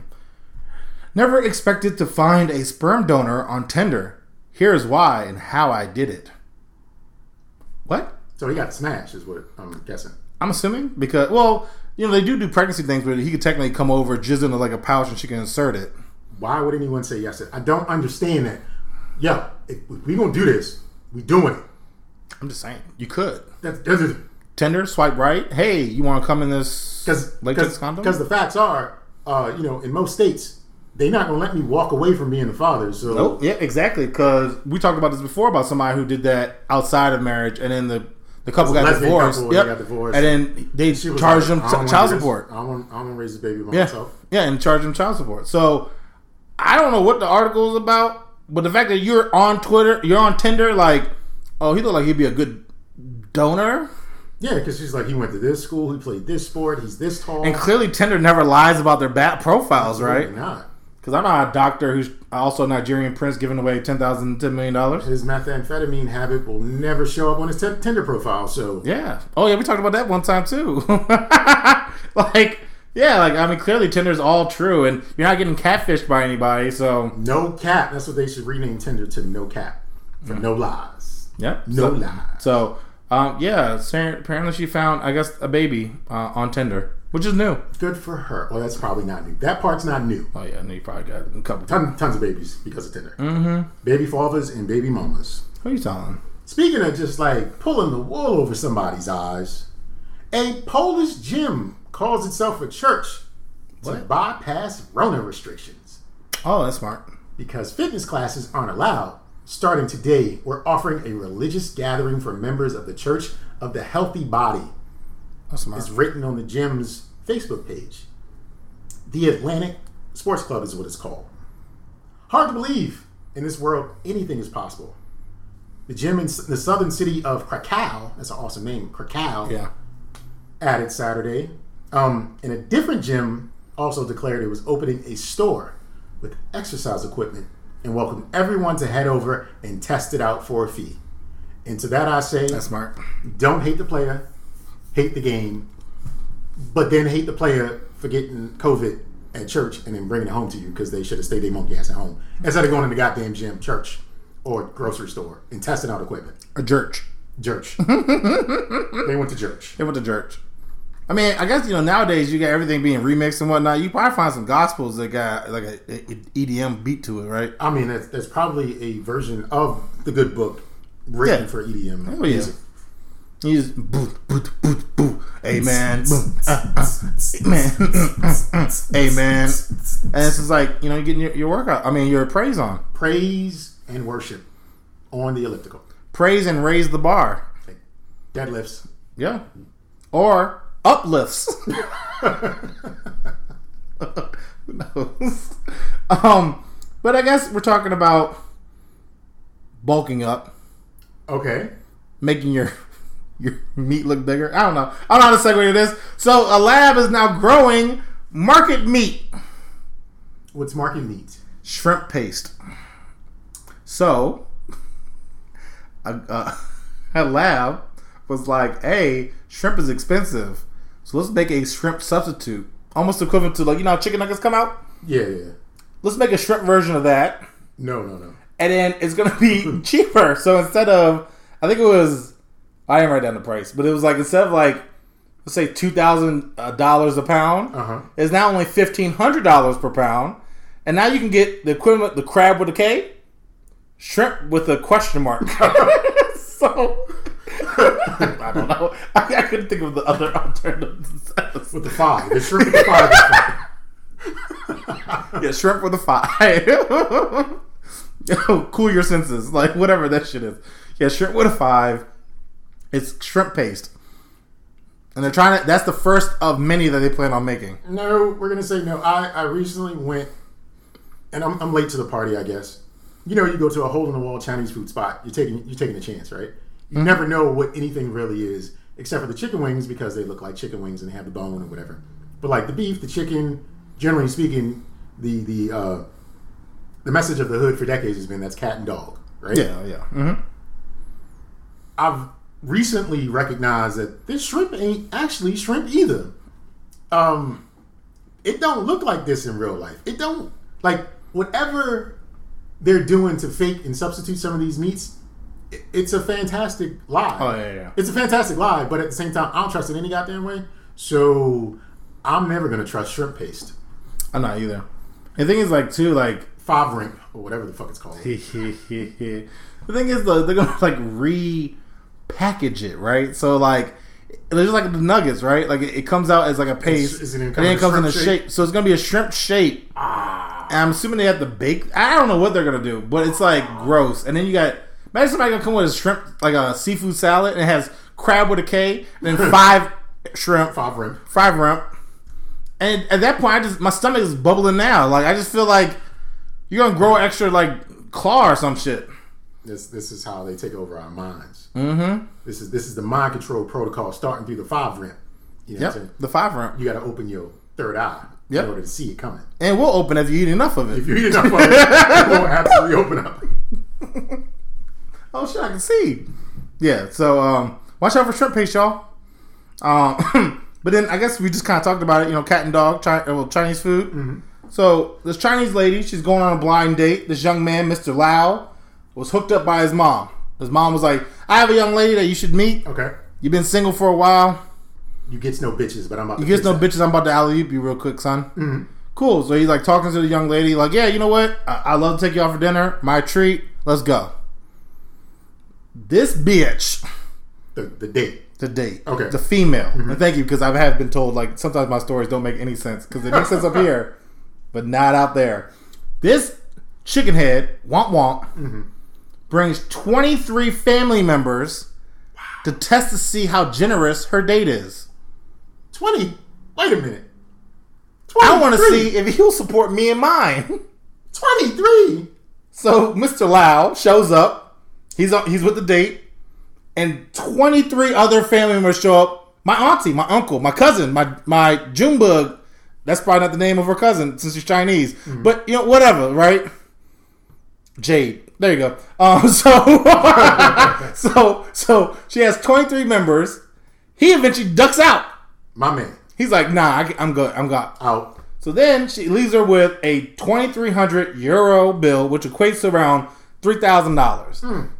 [1.15, 4.21] Never expected to find a sperm donor on Tinder.
[4.51, 6.29] Here's why and how I did it.
[7.85, 8.19] What?
[8.35, 10.11] So he got smashed, is what I'm guessing.
[10.41, 13.73] I'm assuming because well, you know they do do pregnancy things, but he could technically
[13.73, 15.93] come over, jizz into like a pouch, and she can insert it.
[16.37, 17.41] Why would anyone say yes?
[17.53, 18.59] I don't understand that.
[19.21, 20.81] Yo, if we gonna do this,
[21.13, 21.63] we doing it.
[22.41, 24.15] I'm just saying you could That's because
[24.55, 25.51] Tinder swipe right.
[25.53, 27.07] Hey, you want to come in this
[27.41, 28.03] latex condom?
[28.03, 30.61] because the facts are, uh, you know, in most states,
[30.95, 32.91] they're not gonna let me walk away from being a father.
[32.91, 33.43] So Nope.
[33.43, 34.07] Yeah, exactly.
[34.07, 37.71] Because we talked about this before about somebody who did that outside of marriage, and
[37.71, 38.03] then the
[38.45, 39.39] the couple It was a got divorced.
[39.39, 39.65] couple, Yep.
[39.65, 40.15] got divorced.
[40.15, 42.47] And then they charged like, them I don't wanna child support.
[42.49, 43.83] I don't want, I want to raise the baby by Yeah.
[43.83, 44.11] myself.
[44.31, 45.47] Yeah, and charge them child support.
[45.49, 45.89] So
[46.57, 49.99] I don't know what the article is about, but the fact that you're on Twitter,
[50.03, 51.09] you're on Tinder, like,
[51.61, 52.65] oh, he looked like he'd be a good
[53.33, 53.89] donor.
[54.39, 57.23] Yeah, because he's like, he went to this school, he played this sport, he's this
[57.23, 57.43] tall.
[57.43, 60.35] And clearly, Tinder never lies about their bad profiles, Absolutely right?
[60.35, 60.69] Not.
[61.07, 64.53] Because I know a doctor who's also a Nigerian prince giving away ten thousand, ten
[64.53, 65.05] million dollars.
[65.05, 68.47] His methamphetamine habit will never show up on his t- Tinder profile.
[68.47, 69.21] So Yeah.
[69.37, 70.83] Oh yeah, we talked about that one time too.
[72.15, 72.59] like,
[72.93, 76.71] yeah, like I mean, clearly Tinder's all true, and you're not getting catfished by anybody.
[76.71, 77.93] So, no cap.
[77.93, 79.21] That's what they should rename Tinder to.
[79.25, 79.85] No cap
[80.25, 80.96] for no lies.
[81.37, 81.67] Yep.
[81.67, 82.13] No so, lies.
[82.39, 82.77] So,
[83.09, 87.57] um, yeah, apparently she found, I guess, a baby uh, on Tinder, which is new.
[87.79, 88.47] Good for her.
[88.51, 89.35] Well, that's probably not new.
[89.35, 90.27] That part's not new.
[90.35, 91.65] Oh yeah, and you probably got a couple.
[91.65, 93.15] Ton, tons of babies because of Tinder.
[93.17, 93.69] Mm-hmm.
[93.83, 95.43] Baby fathers and baby mamas.
[95.63, 96.21] Who are you telling?
[96.45, 99.67] Speaking of just like pulling the wool over somebody's eyes,
[100.31, 103.07] a Polish gym calls itself a church
[103.83, 105.99] to bypass Rona restrictions.
[106.45, 107.09] Oh, that's smart.
[107.37, 112.85] Because fitness classes aren't allowed, starting today, we're offering a religious gathering for members of
[112.85, 113.29] the Church
[113.61, 114.67] of the Healthy Body.
[115.49, 115.79] That's smart.
[115.81, 118.03] It's written on the gym's Facebook page.
[119.09, 119.77] The Atlantic
[120.13, 121.25] Sports Club is what it's called.
[122.27, 124.95] Hard to believe in this world anything is possible.
[125.87, 129.69] The gym in the southern city of Krakow, that's an awesome name, Krakow, Yeah.
[130.59, 131.51] added Saturday.
[131.93, 135.75] Um, and a different gym also declared it was opening a store
[136.19, 137.47] with exercise equipment
[137.87, 140.97] and welcomed everyone to head over and test it out for a fee.
[141.65, 142.97] And to that I say, That's smart.
[143.37, 144.27] don't hate the player,
[144.93, 145.69] hate the game,
[146.73, 148.99] but then hate the player for getting COVID
[149.33, 151.51] at church and then bringing it home to you because they should have stayed their
[151.51, 153.99] monkey ass at home instead of going in the goddamn gym, church,
[154.43, 156.37] or grocery store and testing out equipment.
[156.55, 157.03] A church.
[157.43, 157.77] Church.
[157.77, 159.75] they went to church.
[159.77, 160.39] They went to church.
[161.09, 163.79] I mean, I guess you know nowadays you got everything being remixed and whatnot.
[163.79, 165.99] You probably find some gospels that got like a, a
[166.35, 167.53] EDM beat to it, right?
[167.61, 170.61] I mean, that's, that's probably a version of the good book
[171.07, 171.47] written Yeah.
[171.49, 172.33] for EDM Oh, yeah.
[172.33, 172.55] music.
[173.43, 176.85] You just boo, boo, boo, boo, amen, boom, uh, uh,
[177.35, 177.71] amen,
[178.95, 181.85] amen, and it's just like you know you're getting your, your workout.
[181.85, 184.41] I mean, your praise on, Praise and worship
[185.11, 185.81] on the elliptical.
[186.13, 187.77] praise and raise the bar, Like
[188.33, 188.87] deadlifts.
[189.15, 189.41] yeah,
[190.11, 191.53] or uplifts.
[193.99, 195.55] Who knows?
[196.09, 196.63] Um,
[197.01, 198.37] but I guess we're talking about
[199.83, 200.55] bulking up,
[201.29, 201.69] Okay.
[202.21, 202.71] making your
[203.39, 204.53] your meat look bigger.
[204.55, 204.91] I don't know.
[205.09, 205.97] I don't know how to segue to this.
[206.17, 209.23] So a lab is now growing market meat,
[210.53, 211.37] What's market meat?
[211.63, 212.53] shrimp paste.
[213.85, 214.47] So
[216.05, 216.57] a, a,
[217.15, 217.81] a lab
[218.27, 220.63] was like, "Hey, shrimp is expensive,
[221.07, 224.39] so let's make a shrimp substitute, almost equivalent to like you know how chicken nuggets
[224.41, 224.83] come out.
[225.05, 225.51] Yeah, yeah.
[226.01, 227.47] Let's make a shrimp version of that."
[227.77, 228.33] No, no, no.
[228.59, 230.35] and then it's gonna be cheaper.
[230.35, 231.31] So instead of,
[231.61, 232.33] I think it was,
[232.89, 234.75] I didn't write down the price, but it was like instead of like,
[235.45, 238.01] let's say two thousand dollars a pound, Uh-huh.
[238.17, 240.35] it's now only fifteen hundred dollars per pound,
[240.85, 243.11] and now you can get the equivalent, the crab with a K,
[243.97, 245.47] shrimp with a question mark.
[246.35, 247.07] so.
[247.59, 248.93] I don't know.
[249.15, 251.33] I, I couldn't think of the other alternatives.
[251.73, 252.29] With the five.
[252.29, 253.11] The shrimp with the five.
[255.43, 256.29] yeah, shrimp with a five.
[258.71, 260.57] cool your senses, like whatever that shit is.
[260.99, 262.05] Yeah, shrimp with a five.
[262.91, 263.91] It's shrimp paste,
[265.15, 265.67] and they're trying to.
[265.67, 267.77] That's the first of many that they plan on making.
[267.89, 269.01] No, we're gonna say no.
[269.01, 270.29] I I recently went,
[271.31, 272.35] and I'm, I'm late to the party.
[272.35, 272.81] I guess.
[273.25, 275.21] You know, you go to a hole in the wall Chinese food spot.
[275.25, 276.51] You're taking you're taking a chance, right?
[276.89, 280.41] You never know what anything really is, except for the chicken wings because they look
[280.41, 282.01] like chicken wings and they have the bone or whatever.
[282.39, 283.65] But like the beef, the chicken,
[283.97, 284.85] generally speaking,
[285.17, 286.03] the the uh,
[287.03, 289.57] the message of the hood for decades has been that's cat and dog, right?
[289.57, 290.05] Yeah, yeah.
[290.13, 290.41] Mm-hmm.
[291.97, 292.29] I've
[292.61, 296.31] recently recognized that this shrimp ain't actually shrimp either.
[297.11, 297.67] Um,
[298.43, 299.97] it don't look like this in real life.
[300.05, 302.19] It don't like whatever
[302.79, 305.16] they're doing to fake and substitute some of these meats.
[305.71, 307.37] It- It's a fantastic lie.
[307.39, 307.91] Oh yeah, yeah.
[307.97, 310.43] It's a fantastic lie, but at the same time, I don't trust it any goddamn
[310.43, 310.63] way.
[310.95, 311.77] So
[312.25, 313.73] I'm never gonna trust shrimp paste,
[314.33, 314.83] I'm not either.
[315.37, 318.17] The thing is, like, too, like, five rimp or whatever the fuck it's called.
[318.23, 319.47] the
[319.93, 323.35] thing is, though, they're gonna like repackage it, right?
[323.35, 323.93] So, like,
[324.49, 325.67] they're just like the nuggets, right?
[325.69, 328.05] Like, it, it comes out as like a paste, it and then it comes in
[328.05, 328.41] a shape.
[328.43, 328.51] shape?
[328.51, 329.91] So it's gonna be a shrimp shape.
[329.95, 331.95] Ah, And I'm assuming they have to bake.
[331.95, 334.25] I don't know what they're gonna do, but it's like gross.
[334.25, 334.75] And then you got
[335.13, 338.49] imagine somebody gonna come with a shrimp, like a seafood salad, and it has crab
[338.49, 339.91] with a K, and then five
[340.33, 341.27] shrimp, five rimp.
[341.27, 341.83] five rump.
[342.79, 345.07] And at that point, I just my stomach is bubbling now.
[345.07, 345.95] Like I just feel like
[346.69, 349.09] you're gonna grow extra like claw or some shit.
[349.65, 351.69] This this is how they take over our minds.
[351.75, 352.25] Mm-hmm.
[352.45, 355.15] This is this is the mind control protocol starting through the five rimp.
[355.67, 356.05] You know what I'm saying?
[356.07, 356.79] Yep, the five rump.
[356.79, 358.63] You got to open your third eye Yep.
[358.63, 359.41] in order to see it coming.
[359.59, 360.99] And we'll open if you eat enough of it.
[360.99, 363.43] If you eat enough of it, it will absolutely open up.
[365.37, 366.25] Oh shit, I can see.
[366.79, 369.05] Yeah, so um, watch out for shrimp paste, y'all.
[369.81, 372.27] Um, but then I guess we just kind of talked about it.
[372.29, 374.41] You know, cat and dog, chi- uh, well, Chinese food.
[374.69, 377.27] So this Chinese lady, she's going on a blind date.
[377.27, 378.15] This young man, Mr.
[378.15, 378.69] Lau,
[379.15, 380.29] was hooked up by his mom.
[380.59, 382.85] His mom was like, "I have a young lady that you should meet.
[382.87, 383.11] Okay.
[383.41, 384.63] You've been single for a while.
[385.29, 386.81] You gets no bitches, but I'm about You to get no that.
[386.81, 387.01] bitches.
[387.01, 388.87] I'm about to alley you real quick, son.
[389.13, 389.43] Cool.
[389.43, 391.59] So he's like talking to the young lady, like, "Yeah, you know what?
[391.67, 392.97] I, I love to take you out for dinner.
[393.01, 393.63] My treat.
[393.85, 394.31] Let's go."
[396.05, 397.05] This bitch.
[397.73, 398.57] the, the date.
[398.59, 399.01] the date.
[399.07, 399.29] Okay.
[399.29, 399.85] The female.
[399.85, 400.11] Mm-hmm.
[400.11, 402.75] And thank you because I have been told like sometimes my stories don't make any
[402.75, 404.17] sense because they make sense up here,
[404.71, 405.71] but not out there.
[406.21, 406.59] This
[407.03, 408.81] chicken head, womp womp, mm-hmm.
[409.49, 411.91] brings 23 family members
[412.63, 415.07] to test to see how generous her date is.
[415.93, 416.33] Twenty.
[416.75, 417.23] Wait a minute.
[418.41, 420.63] I want to see if he'll support me and mine.
[421.33, 422.27] Twenty-three.
[422.71, 423.49] So Mr.
[423.49, 424.66] Lau shows up.
[425.17, 426.21] He's on, he's with the date,
[426.95, 429.55] and 23 other family members show up.
[429.63, 432.59] My auntie, my uncle, my cousin, my my Junebug.
[433.03, 435.15] That's probably not the name of her cousin since she's Chinese.
[435.43, 436.69] But you know, whatever, right?
[437.99, 438.43] Jade.
[438.59, 438.97] There you go.
[439.19, 439.69] Um, so
[441.15, 443.59] so so she has 23 members.
[444.15, 445.25] He eventually ducks out.
[445.75, 446.15] My man.
[446.37, 447.53] He's like, nah, I, I'm good.
[447.55, 447.75] I'm good.
[447.75, 448.39] Out.
[448.59, 453.27] So then she leaves her with a 2,300 euro bill, which equates to around
[453.61, 454.91] $3,000.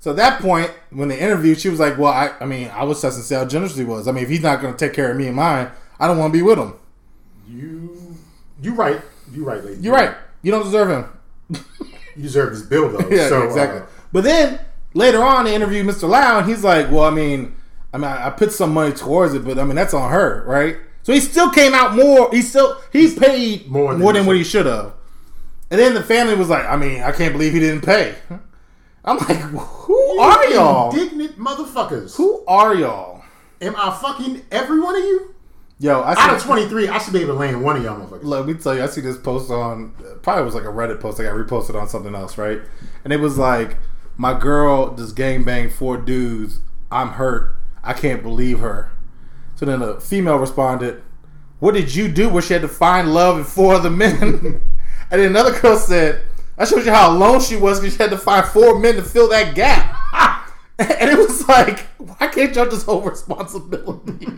[0.00, 2.84] So at that point, when they interviewed, she was like, well, I, I mean, I
[2.84, 4.08] was testing how generous he was.
[4.08, 6.16] I mean, if he's not going to take care of me and mine, I don't
[6.16, 6.72] want to be with him.
[7.46, 8.16] You.
[8.62, 9.00] You right.
[9.30, 9.80] You right, lady.
[9.82, 10.16] You're right.
[10.42, 11.64] You don't deserve him.
[12.16, 13.08] You deserve this bill though.
[13.10, 13.80] Yeah, so, exactly.
[13.80, 14.58] uh, but then
[14.94, 16.08] later on, they interviewed Mr.
[16.08, 17.54] Lau, and he's like, "Well, I mean,
[17.94, 20.76] I mean, I put some money towards it, but I mean, that's on her, right?"
[21.02, 22.28] So he still came out more.
[22.32, 24.92] He still he paid More more than than, what he should have.
[25.70, 28.16] And then the family was like, "I mean, I can't believe he didn't pay."
[29.04, 30.90] I'm like, "Who are y'all?
[30.90, 32.16] Indignant motherfuckers.
[32.16, 33.22] Who are y'all?"
[33.62, 35.34] Am I fucking every one of you?
[35.78, 38.24] Yo, I Out of 23, I should be able to land one of y'all motherfuckers.
[38.24, 39.92] Let me tell you, I see this post on
[40.22, 41.18] probably was like a Reddit post.
[41.18, 42.60] I got reposted on something else, right?
[43.04, 43.78] And it was like,
[44.18, 46.58] "My girl just gang banged four dudes.
[46.92, 47.56] I'm hurt.
[47.82, 48.90] I can't believe her."
[49.56, 51.02] So then a female responded,
[51.60, 54.20] "What did you do where she had to find love in four other men?"
[55.10, 56.22] and then another girl said,
[56.60, 59.02] "I showed you how alone she was because she had to find four men to
[59.02, 59.96] fill that gap."
[60.78, 64.28] and it was like, why can't y'all just hold responsibility?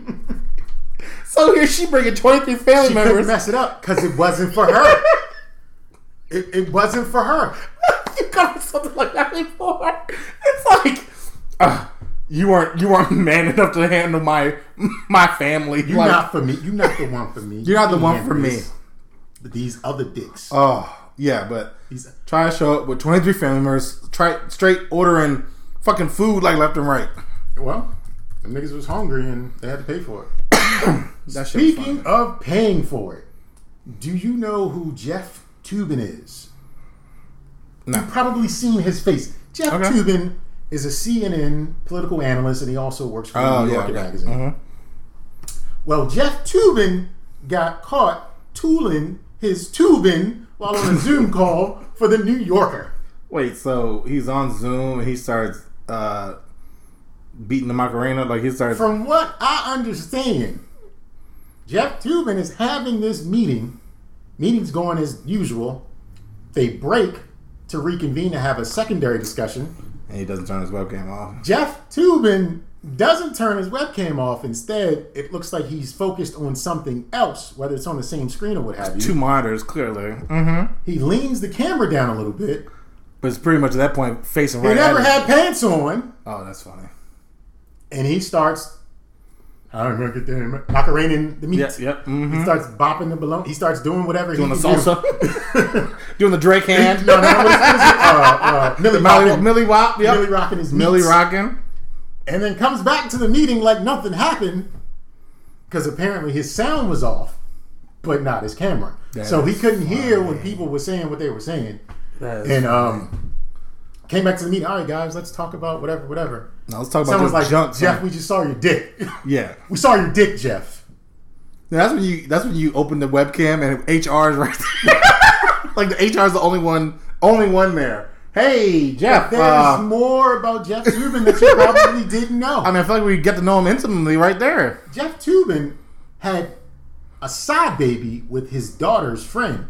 [1.25, 3.11] so here she bringing 23 family She members.
[3.13, 5.03] couldn't mess it up because it wasn't for her.
[6.29, 7.55] it, it wasn't for her.
[8.19, 10.05] you got something like that before.
[10.45, 11.07] It's like
[11.59, 11.87] uh,
[12.29, 14.55] you weren't you weren't man enough to handle my
[15.09, 15.83] my family.
[15.83, 16.53] You're like, not for me.
[16.55, 17.57] You're not the one for me.
[17.63, 18.59] You're not the one for me.
[19.41, 20.49] these other dicks.
[20.51, 25.45] oh yeah, but these, try to show up with 23 family members, try straight ordering
[25.81, 27.09] fucking food like left and right.
[27.57, 27.95] well,
[28.41, 31.07] the niggas was hungry and they had to pay for it.
[31.45, 33.25] Speaking of paying for it,
[33.99, 36.49] do you know who Jeff Toobin is?
[37.85, 37.99] No.
[37.99, 39.37] You've probably seen his face.
[39.53, 39.89] Jeff Okay.
[39.89, 40.35] Toobin
[40.71, 44.03] is a CNN political analyst, and he also works for Oh, the New Yorker yeah.
[44.03, 44.29] magazine.
[44.29, 44.55] Mhm.
[45.85, 47.07] Well, Jeff Toobin
[47.47, 52.91] got caught tooling his tubing while on a Zoom call for the New Yorker.
[53.29, 56.35] Wait, so he's on Zoom and he starts uh,
[57.47, 58.25] beating the Macarena?
[58.25, 58.77] Like he starts.
[58.77, 60.59] From what I understand,
[61.67, 63.79] Jeff Toobin is having this meeting.
[64.37, 65.87] Meeting's going as usual.
[66.53, 67.15] They break
[67.69, 69.75] to reconvene to have a secondary discussion.
[70.09, 71.43] and he doesn't turn his webcam off.
[71.43, 72.61] Jeff Toobin
[72.97, 74.43] doesn't turn his webcam off.
[74.43, 78.57] Instead, it looks like he's focused on something else, whether it's on the same screen
[78.57, 79.01] or what have you.
[79.01, 80.11] Two monitors, clearly.
[80.11, 80.73] Mm-hmm.
[80.85, 82.67] He leans the camera down a little bit.
[83.21, 84.75] But it's pretty much at that point facing right.
[84.75, 86.89] He right never at had pants on, Oh, that's funny.
[87.91, 88.77] and he starts.
[89.75, 90.47] I'm gonna get there.
[90.69, 91.59] Macarena in the meat.
[91.59, 92.05] Yep, yep.
[92.05, 92.43] He Mm-hmm.
[92.43, 93.43] starts bopping the balloon.
[93.45, 94.81] He starts doing whatever Doing he the can do.
[94.81, 95.97] salsa.
[96.19, 97.07] Doing the Drake hand.
[97.07, 97.97] no, no, what is, what is it?
[97.97, 99.97] Uh, uh, Millie, Millie, Millie Wop.
[99.99, 100.13] Yep.
[100.15, 101.57] Millie rocking his Millie rocking.
[102.27, 104.71] And then comes back to the meeting like nothing happened
[105.69, 107.37] because apparently his sound was off,
[108.01, 108.95] but not his camera.
[109.13, 111.79] That so he couldn't hear when people were saying what they were saying.
[112.21, 113.33] And um,
[114.07, 114.65] came back to the meeting.
[114.65, 116.51] All right, guys, let's talk about whatever, whatever.
[116.67, 117.77] Now let's talk about Someone's this like, junk.
[117.77, 118.03] Jeff, son.
[118.03, 119.01] we just saw your dick.
[119.25, 119.55] Yeah.
[119.69, 120.85] we saw your dick, Jeff.
[121.69, 122.27] Now, That's when you.
[122.27, 125.01] That's when you open the webcam and HR is right there.
[125.75, 126.99] like the HR is the only one.
[127.21, 128.12] Only one there.
[128.33, 129.29] Hey Jeff.
[129.29, 132.61] There's uh, more about Jeff Toobin that you probably didn't know.
[132.61, 134.81] I mean, I feel like we get to know him intimately right there.
[134.91, 135.77] Jeff Toobin
[136.19, 136.53] had
[137.21, 139.67] a side baby with his daughter's friend.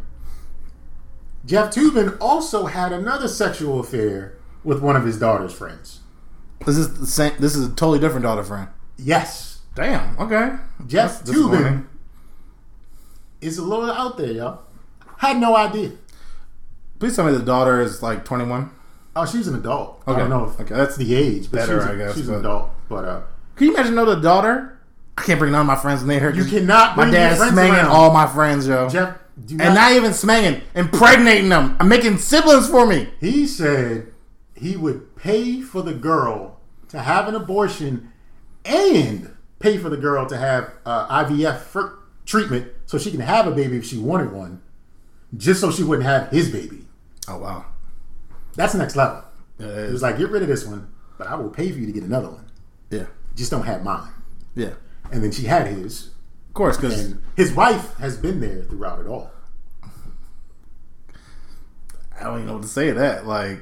[1.46, 6.00] Jeff Toobin also had another sexual affair with one of his daughter's friends.
[6.66, 7.34] This is the same.
[7.40, 8.70] This is a totally different daughter friend.
[8.98, 10.18] Yes, Damn.
[10.20, 10.56] Okay.
[10.86, 11.32] Jeff That's.
[11.32, 11.88] Toobin
[13.42, 14.62] is a little out there, y'all.
[15.18, 15.92] Had no idea.
[17.04, 18.72] Please tell me the daughter is like 21.
[19.18, 20.02] Oh, she's an adult.
[20.08, 20.22] I Okay.
[20.22, 22.40] don't know if Okay, that's the age, but better, she's, I guess, she's but- an
[22.40, 22.70] adult.
[22.88, 23.22] But uh,
[23.58, 24.80] Can you imagine know the daughter?
[25.18, 26.30] I can't bring none of my friends near her.
[26.30, 28.88] you cannot My dad's smanging all my friends, yo.
[28.88, 31.76] Jeff, do and not even smanging, impregnating them.
[31.78, 33.10] I'm making siblings for me.
[33.20, 34.14] He said
[34.56, 38.14] he would pay for the girl to have an abortion
[38.64, 41.92] and pay for the girl to have uh, IVF
[42.26, 44.62] treatment so she can have a baby if she wanted one,
[45.36, 46.80] just so she wouldn't have his baby.
[47.28, 47.66] Oh wow.
[48.56, 49.24] That's next level.
[49.60, 51.86] Yeah, It was like, get rid of this one, but I will pay for you
[51.86, 52.46] to get another one.
[52.90, 53.06] yeah,
[53.36, 54.10] Just don't have mine.
[54.56, 54.72] yeah.
[55.12, 56.08] And then she had his,
[56.50, 59.32] Of course, because his wife has been there throughout it all.
[62.20, 63.26] I don't even know what to say to that.
[63.28, 63.60] Like,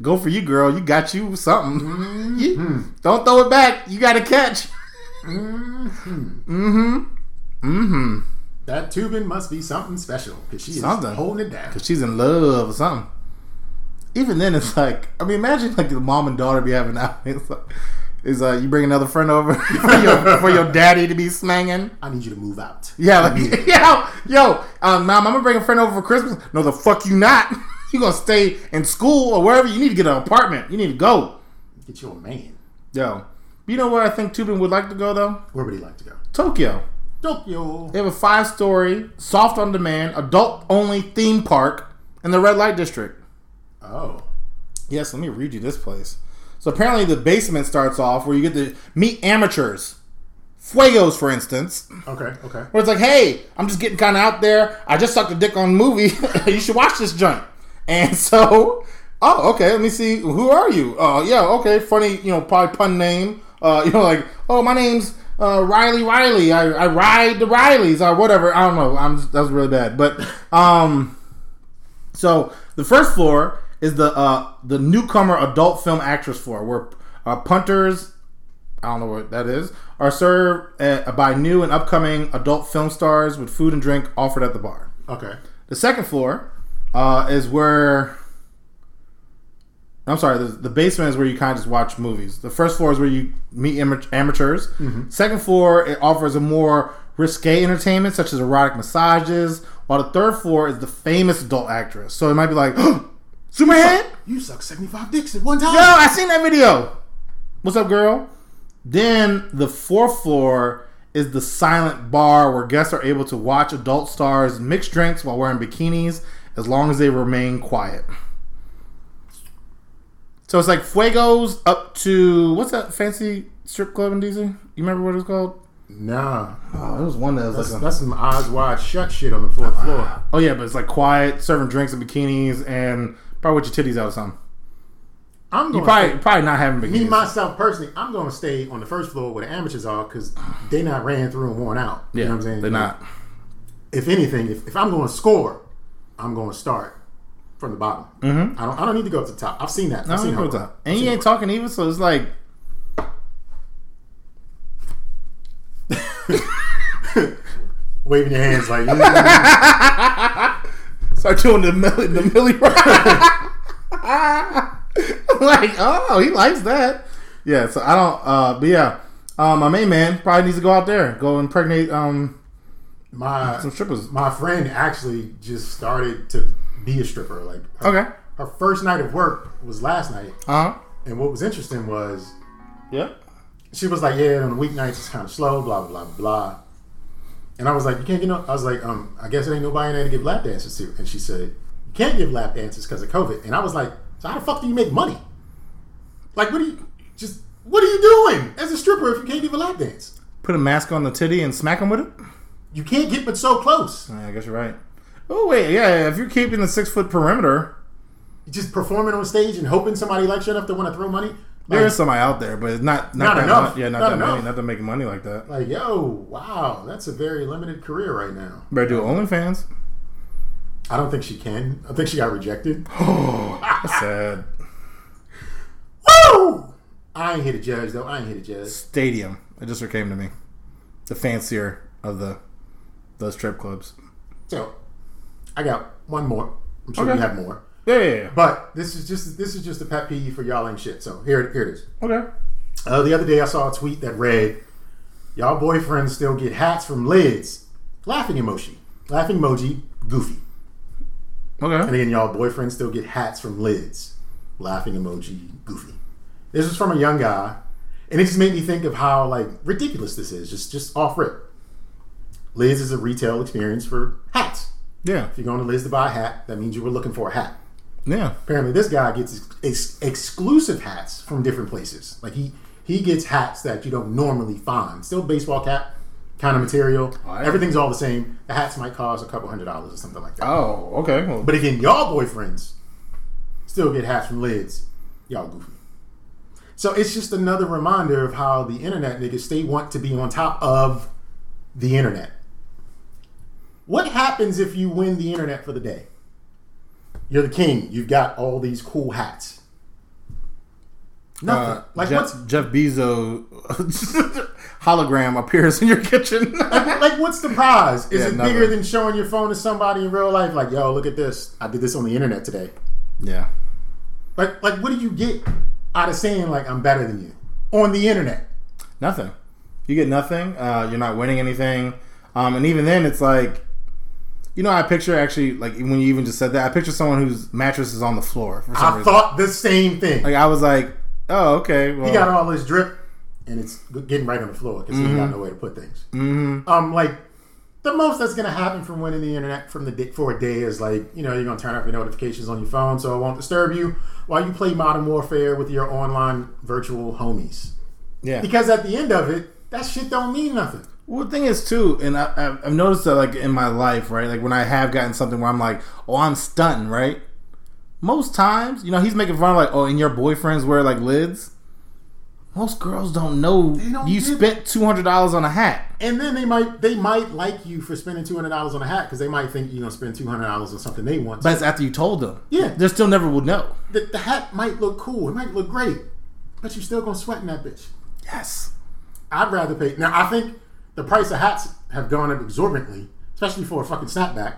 [0.00, 0.72] go for you, girl.
[0.74, 1.86] You got you something.
[1.88, 2.38] Mm-hmm.
[2.38, 3.88] You- don't throw it back.
[3.88, 4.68] You got to catch.
[5.24, 6.40] Mm-hmm.
[6.48, 6.98] Mm-hmm.
[7.62, 8.18] Mm-hmm.
[8.72, 11.70] That tubing must be something special because she is holding it down.
[11.74, 13.06] Cause she's in love or something.
[14.14, 17.20] Even then, it's like I mean, imagine like the mom and daughter be having out.
[17.26, 17.60] It's like,
[18.24, 21.90] is uh, you bring another friend over for your for your daddy to be smanging.
[22.00, 22.90] I need you to move out.
[22.96, 26.42] Yeah, like yo, yo, um, mom, I'm gonna bring a friend over for Christmas.
[26.54, 27.54] No, the fuck you not.
[27.92, 29.68] you gonna stay in school or wherever.
[29.68, 30.70] You need to get an apartment.
[30.70, 31.40] You need to go.
[31.86, 32.56] Get you a man.
[32.94, 33.26] Yo,
[33.66, 35.42] you know where I think Toobin would like to go though?
[35.52, 36.12] Where would he like to go?
[36.32, 36.84] Tokyo.
[37.22, 37.88] Tokyo.
[37.88, 41.92] They have a five story, soft on demand, adult only theme park
[42.24, 43.22] in the red light district.
[43.80, 44.24] Oh.
[44.88, 46.18] Yes, let me read you this place.
[46.58, 49.96] So apparently the basement starts off where you get to meet amateurs.
[50.60, 51.88] Fuegos, for instance.
[52.06, 52.60] Okay, okay.
[52.70, 54.80] Where it's like, hey, I'm just getting kind of out there.
[54.86, 56.14] I just sucked a dick on a movie.
[56.50, 57.42] you should watch this joint.
[57.88, 58.84] And so,
[59.20, 60.18] oh, okay, let me see.
[60.18, 60.94] Who are you?
[60.98, 63.42] Oh, yeah, okay, funny, you know, probably pun name.
[63.60, 66.52] Uh, you know, like, oh, my name's uh, Riley Riley.
[66.52, 68.54] I, I ride the Rileys or whatever.
[68.54, 68.96] I don't know.
[68.96, 69.98] I'm that was really bad.
[69.98, 70.20] But
[70.52, 71.18] um,
[72.12, 76.88] so the first floor is the uh, the newcomer adult film actress floor, where
[77.26, 78.12] uh, punters
[78.82, 82.90] I don't know what that is, are served uh, by new and upcoming adult film
[82.90, 84.90] stars with food and drink offered at the bar.
[85.08, 85.34] Okay.
[85.66, 86.52] The second floor
[86.94, 88.16] uh, is where.
[90.06, 92.38] I'm sorry, the, the basement is where you kind of just watch movies.
[92.38, 94.68] The first floor is where you meet ama- amateurs.
[94.72, 95.10] Mm-hmm.
[95.10, 100.32] Second floor, it offers a more risque entertainment, such as erotic massages, while the third
[100.36, 102.14] floor is the famous adult actress.
[102.14, 102.74] So it might be like,
[103.50, 104.06] Superman?
[104.26, 105.74] You suck 75 dicks at one time.
[105.74, 106.96] Yo, I seen that video.
[107.62, 108.28] What's up, girl?
[108.84, 114.08] Then the fourth floor is the silent bar where guests are able to watch adult
[114.08, 116.24] stars mix drinks while wearing bikinis
[116.56, 118.04] as long as they remain quiet.
[120.52, 124.36] So it's like Fuegos up to what's that fancy strip club in DC?
[124.36, 125.58] You remember what it was called?
[125.88, 126.56] Nah.
[126.74, 129.32] Oh, it was one that was That's, like a, that's some eyes wide shut shit
[129.32, 129.82] on the fourth ah.
[129.82, 130.22] floor.
[130.34, 133.98] oh yeah, but it's like quiet, serving drinks and bikinis and Probably with your titties
[133.98, 134.38] out or something.
[135.50, 137.90] I'm You going probably probably not having me myself personally.
[137.96, 140.34] I'm going to stay on the first floor where the amateurs are because
[140.68, 142.04] they not ran through and worn out.
[142.12, 142.60] yeah, you know what I'm saying?
[142.60, 143.02] they're not.
[143.90, 145.64] If anything, if, if I'm going to score,
[146.18, 147.01] I'm going to start
[147.62, 148.04] from the bottom.
[148.20, 148.60] Mm-hmm.
[148.60, 148.80] I don't.
[148.80, 149.62] I don't need to go up to the top.
[149.62, 150.10] I've seen that.
[150.10, 150.80] I've seen you how go it top.
[150.84, 152.26] And seen ain't talking even, so it's like
[158.04, 158.86] waving your hands like.
[158.88, 160.66] mm,
[161.16, 162.60] start doing the milli the milli
[165.40, 167.06] like, oh, he likes that.
[167.44, 168.98] Yeah, so I don't uh but yeah.
[169.38, 172.40] Um my main man probably needs to go out there, go impregnate um
[173.12, 174.10] my some strippers.
[174.10, 176.52] my friend actually just started to
[176.84, 177.40] be a stripper.
[177.42, 178.10] Like her, Okay.
[178.38, 180.74] her first night of work was last night, Uh-huh.
[181.06, 182.32] and what was interesting was
[182.90, 183.08] yeah,
[183.72, 186.56] she was like, "Yeah, on the weeknights it's kind of slow, blah blah blah blah."
[187.58, 189.54] And I was like, "You can't get no." I was like, "Um, I guess there
[189.54, 191.40] ain't nobody in there to give lap dances to." And she said,
[191.86, 194.44] "You can't give lap dances because of COVID." And I was like, "So how the
[194.44, 195.18] fuck do you make money?
[196.34, 199.42] Like, what do you just what are you doing as a stripper if you can't
[199.42, 200.20] give a lap dance?
[200.42, 202.08] Put a mask on the titty and smack him with it?
[202.74, 204.10] You can't get but so close.
[204.10, 204.74] I guess you're right.
[205.34, 207.74] Oh wait, yeah, if you're keeping the six foot perimeter,
[208.50, 211.34] Just performing on stage and hoping somebody likes you enough to want to throw money."
[211.68, 213.68] there Like, is somebody out there, but it's not Not not, that enough.
[213.70, 214.30] Much, yeah, not, Not that enough.
[214.34, 215.48] many, not to making money like that.
[215.48, 218.62] like, yo, wow, that's a very limited career right now.
[218.70, 219.64] Better do OnlyFans.
[220.90, 221.82] I don't think she can.
[221.88, 222.86] I think she got rejected.
[222.98, 224.44] That's sad.
[226.34, 226.74] Woo!
[227.14, 228.04] I ain't here to judge though.
[228.04, 228.68] I ain't here to judge.
[228.68, 229.38] Stadium.
[229.60, 230.28] It just came to me.
[231.06, 232.38] The fancier of the
[233.18, 233.92] those strip clubs.
[234.48, 234.74] So,
[235.56, 236.54] I got one more.
[236.86, 237.14] I'm sure Okay.
[237.14, 237.62] you have more.
[237.86, 238.30] Yeah, yeah, yeah.
[238.34, 241.02] But this is just this is just a pet peeve for y'all ain't shit.
[241.02, 241.86] So here, here it is.
[242.02, 242.28] Okay.
[242.86, 244.58] Uh, the other day I saw a tweet that read,
[245.36, 247.66] "Y'all boyfriends still get hats from lids."
[248.06, 248.76] Laughing emoji.
[249.08, 249.80] Laughing emoji.
[250.08, 250.36] Goofy.
[251.62, 251.74] Okay.
[251.86, 254.14] And again, y'all boyfriends still get hats from lids.
[254.58, 255.38] Laughing emoji.
[255.64, 255.94] Goofy.
[256.50, 257.56] This is from a young guy,
[258.10, 260.50] and it just made me think of how like ridiculous this is.
[260.50, 261.50] Just just off rip.
[262.54, 264.71] Lids is a retail experience for hats.
[265.04, 265.26] Yeah.
[265.30, 267.28] If you're going to Lids to buy a hat, that means you were looking for
[267.28, 267.58] a hat.
[268.06, 268.30] Yeah.
[268.32, 272.18] Apparently, this guy gets ex- exclusive hats from different places.
[272.22, 272.52] Like he
[272.84, 275.04] he gets hats that you don't normally find.
[275.04, 275.94] Still baseball cap
[276.38, 277.16] kind of material.
[277.24, 277.34] Oh.
[277.34, 278.38] Everything's all the same.
[278.48, 280.46] The hats might cost a couple hundred dollars or something like that.
[280.46, 281.24] Oh, okay.
[281.24, 282.72] Well, But again, y'all boyfriends
[283.66, 284.86] still get hats from lids.
[285.28, 285.72] Y'all goofy.
[286.74, 290.28] So it's just another reminder of how the internet niggas they want to be on
[290.28, 291.08] top of
[291.76, 292.32] the internet.
[293.86, 296.06] What happens if you win the internet for the day?
[297.28, 297.88] You're the king.
[297.90, 299.60] You've got all these cool hats.
[301.44, 301.70] Nothing.
[301.78, 303.44] uh, like Jeff, what's Jeff Bezos
[304.82, 306.52] hologram appears in your kitchen.
[306.56, 308.10] like what's the prize?
[308.12, 308.52] Is Yeah, it nothing.
[308.52, 310.54] bigger than showing your phone to somebody in real life?
[310.54, 311.56] Like, yo, look at this.
[311.60, 312.70] I did this on the internet today.
[313.20, 313.48] yeah.
[314.36, 315.42] Like, like, what do you get
[315.94, 318.48] out of saying like I'm better than you on the internet?
[319.00, 319.30] Nothing.
[319.88, 320.56] You get nothing.
[320.56, 321.92] Uh, you're not winning anything.
[322.34, 323.62] Um, and even then, it's like,
[324.54, 327.26] you know, I picture actually like when you even just said that, I picture someone
[327.26, 329.04] whose mattress is on the floor for some I reason.
[329.04, 330.22] thought the same thing.
[330.22, 330.92] like I was like,
[331.30, 331.92] oh, okay.
[331.94, 332.96] Well, he got all this drip,
[333.46, 333.76] and it's
[334.06, 335.32] getting right on the floor because he ain't got Mm-hmm.
[335.32, 336.04] no way to put things.
[336.12, 336.68] Mm-hmm.
[336.68, 337.12] Um, like
[337.82, 340.58] the most that's gonna happen from winning the internet from the day, for a day
[340.60, 343.18] is like you know you're gonna turn off your notifications on your phone so it
[343.20, 343.96] won't disturb you
[344.26, 347.70] while you play Modern Warfare with your online virtual homies.
[348.22, 348.40] yeah.
[348.40, 350.86] Because at the end of it, that shit don't mean nothing.
[351.06, 354.28] Well, the thing is too, and I, I've- noticed that like in my life, right?
[354.28, 357.20] Like when I have gotten something where I'm like, oh, I'm stunting, right?
[358.00, 360.98] Most times, you know, he's making fun of like, oh, and your boyfriends wear like
[360.98, 361.50] lids.
[362.54, 365.86] Most girls don't know don't you spent two hundred dollars on a hat.
[366.00, 368.86] And then they might they might like you for spending two hundred dollars on a
[368.86, 371.42] hat because they might think you're gonna spend two hundred dollars on something they want.
[371.42, 372.42] But it's after you told them.
[372.50, 372.68] Yeah.
[372.68, 373.74] They still never would know.
[373.90, 375.96] the, the hat might look cool, it might look great,
[376.60, 377.86] but you're still gonna sweat in that bitch.
[378.24, 378.72] Yes.
[379.30, 379.96] I'd rather pay.
[379.96, 380.58] Now I think
[380.94, 384.56] the price of hats have gone up exorbitantly, especially for a fucking snapback.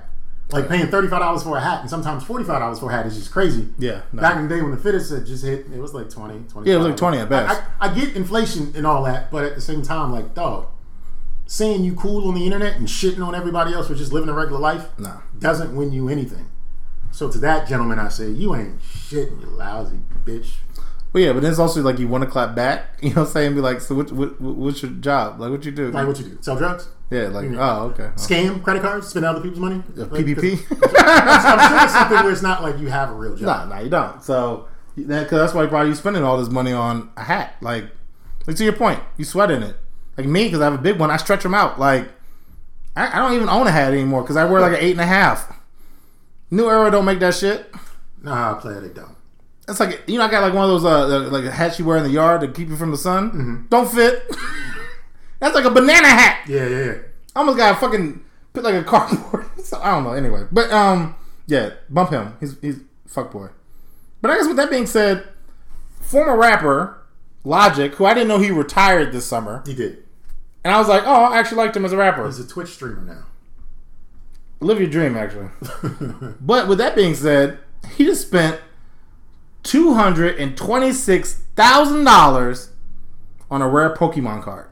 [0.51, 2.93] Like paying thirty five dollars for a hat and sometimes forty five dollars for a
[2.93, 3.69] hat is just crazy.
[3.79, 4.21] Yeah, no.
[4.21, 6.67] Back in the day when the fitteds had just hit, it was like 20, 25.
[6.67, 7.63] Yeah, it was like 20 at best.
[7.81, 10.67] I, I, I get inflation and all that, but at the same time, like dog,
[11.47, 14.35] saying you cool on the internet and shitting on everybody else for just living a
[14.35, 15.21] regular life No.
[15.39, 16.51] doesn't win you anything.
[17.11, 20.55] So to that gentleman, I say, you ain't shit, you lousy bitch.
[21.15, 22.89] Well, yeah, but then it's also like you want to clap back.
[23.05, 23.55] You know what I'm saying?
[23.55, 25.39] Be like, so what, what, what's your job?
[25.39, 25.91] Like, what you do?
[25.91, 26.39] Like what you do?
[26.41, 26.89] Sell drugs?
[27.11, 28.09] yeah, like, oh, okay.
[28.17, 29.09] Scam credit cards?
[29.09, 29.83] Spend other people's money?
[29.97, 30.53] Uh, Like, PPP?
[31.07, 33.47] I'm sure it's something where it's not like you have a real job.
[33.47, 34.23] Nah, nah, you don't.
[34.25, 37.55] So that, cause that's why probably you spending all this money on a hat.
[37.61, 37.85] Like,
[38.47, 39.77] like to your point, you sweat in it.
[40.17, 41.79] Like me, because I have a big one, I stretch them out.
[41.79, 42.09] Like,
[42.97, 45.01] I, I don't even own a hat anymore because I wear like an eight and
[45.01, 45.53] a half.
[46.51, 47.73] New Era don't make that shit.
[48.23, 49.15] Nah, player, they don't.
[49.67, 51.97] That's like you know I got like one of those uh like hats you wear
[51.97, 53.31] in the yard to keep you from the sun.
[53.31, 53.67] Mm-hmm.
[53.71, 54.23] Don't fit.
[55.41, 56.45] That's like a banana hat.
[56.49, 56.95] Yeah, yeah, yeah.
[57.35, 59.47] I almost got a fucking put like a cardboard.
[59.65, 60.13] so, I don't know.
[60.13, 62.37] Anyway, but um, yeah, bump him.
[62.41, 63.49] He's he's fuck boy.
[64.21, 65.29] But I guess with that being said,
[66.01, 66.99] former rapper
[67.47, 70.03] Logic, who I didn't know he retired this summer, He did.
[70.65, 72.25] and I was like, oh, I actually liked him as a rapper.
[72.25, 73.25] He's a Twitch streamer now.
[74.61, 75.51] Live your dream, actually.
[76.41, 77.59] but with that being said,
[77.97, 78.59] he just spent
[79.65, 82.71] two hundred and twenty six thousand dollars
[83.51, 84.69] on a rare Pokemon card.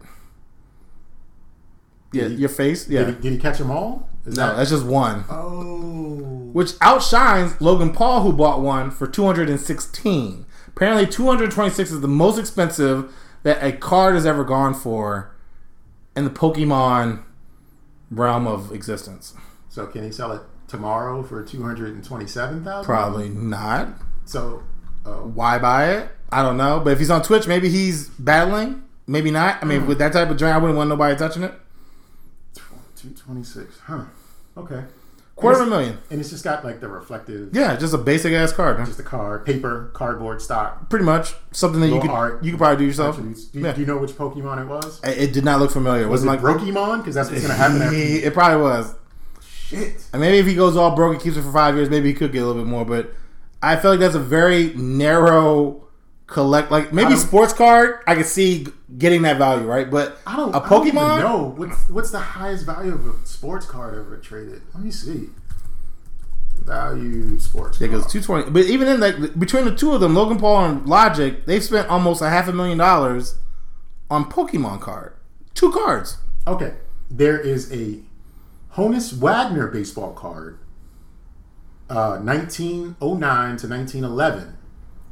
[2.13, 2.89] Yeah, he- your face.
[2.89, 4.09] Yeah, Did, he, did he catch them all?
[4.25, 5.25] Is no, that's just one.
[5.29, 6.51] Oh.
[6.53, 10.47] which outshines Logan Paul, who bought one for 216.
[10.69, 13.13] Apparently, 226 is the most expensive
[13.43, 15.35] that a card has ever gone for
[16.15, 17.25] in the Pokemon
[18.13, 19.35] realm of existence.
[19.69, 22.85] So can he sell it tomorrow for two hundred and twenty-seven thousand?
[22.87, 23.89] Probably not.
[24.25, 24.63] So,
[25.05, 26.09] uh, Why buy it?
[26.31, 26.81] I don't know.
[26.81, 28.83] But if he's on Twitch, maybe he's battling.
[29.07, 29.63] Maybe not.
[29.63, 31.53] I mean, with that type of joint, I wouldn't want nobody touching it.
[32.97, 33.79] two twenty-six.
[33.85, 34.05] Huh.
[34.57, 34.85] Okay.
[35.35, 35.99] Quarter of a million.
[36.11, 38.79] And it's just got like the reflective, Yeah, just a basic ass card.
[38.79, 38.85] huh?
[38.85, 40.89] just a card, paper, cardboard stock.
[40.91, 42.45] Pretty much something that you could art.
[42.45, 43.17] you could probably do yourself.
[43.17, 43.23] Do,
[43.59, 43.73] you- Yeah.
[43.73, 45.01] do you know which Pokemon it was?
[45.03, 46.03] It it did not look familiar.
[46.03, 46.99] It Was wasn't it like Brokemon?
[46.99, 47.97] Because that's what's gonna happen after.
[47.97, 48.95] He- it probably was.
[49.43, 50.05] Shit.
[50.13, 52.15] And maybe if he goes all broke and keeps it for five years, maybe he
[52.15, 52.85] could get a little bit more.
[52.85, 53.13] But
[53.63, 55.85] I feel like that's a very narrow
[56.27, 56.71] collect.
[56.71, 58.67] Like maybe sports card, I could see
[58.99, 59.91] getting that value, right?
[59.91, 60.55] But I don't.
[60.55, 63.95] a I don't even Pokemon, know what's what's the highest value of a sports card
[63.95, 64.63] ever traded.
[64.75, 65.29] Let me see.
[66.65, 67.81] Value sports.
[67.81, 68.51] yeah, because two twenty.
[68.51, 71.89] But even in like between the two of them, Logan Paul and Logic, they've spent
[71.89, 73.37] almost a half a million dollars
[74.11, 75.15] on Pokemon card,
[75.55, 76.19] two cards.
[76.47, 76.75] Okay,
[77.11, 78.01] there is a
[78.75, 80.59] Honus Wagner baseball card,
[81.89, 84.57] uh, 1909 to 1911,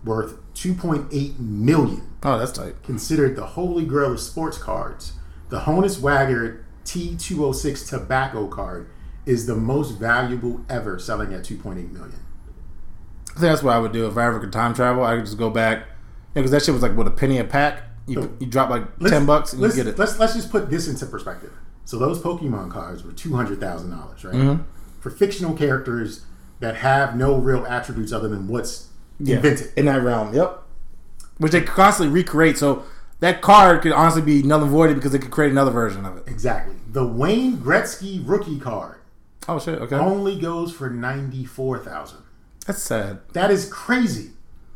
[0.04, 2.02] worth 2.8 million.
[2.22, 2.82] Oh, that's tight.
[2.82, 5.12] Considered the holy grail of sports cards,
[5.48, 8.88] the Honus Wagner T206 tobacco card
[9.26, 12.18] is the most valuable ever, selling at 2.8 million.
[13.30, 15.04] I think that's what I would do if I ever could time travel.
[15.04, 15.86] I could just go back
[16.34, 17.82] because that shit was like what a penny a pack.
[18.06, 19.98] You, you drop like ten bucks and you get it.
[19.98, 21.52] Let's let's just put this into perspective.
[21.84, 24.34] So those Pokemon cards were two hundred thousand dollars, right?
[24.34, 24.62] Mm-hmm.
[25.00, 26.24] For fictional characters
[26.60, 28.88] that have no real attributes other than what's
[29.18, 29.72] Yeah, invented.
[29.76, 30.34] in that realm.
[30.34, 30.62] Yep.
[31.38, 32.58] Which they constantly recreate.
[32.58, 32.84] So
[33.20, 36.16] that card could honestly be null and voided because they could create another version of
[36.18, 36.24] it.
[36.26, 36.76] Exactly.
[36.90, 38.96] The Wayne Gretzky rookie card
[39.48, 39.78] Oh shit.
[39.80, 39.96] Okay.
[39.96, 42.18] only goes for ninety four thousand.
[42.66, 43.20] That's sad.
[43.32, 44.32] That is crazy.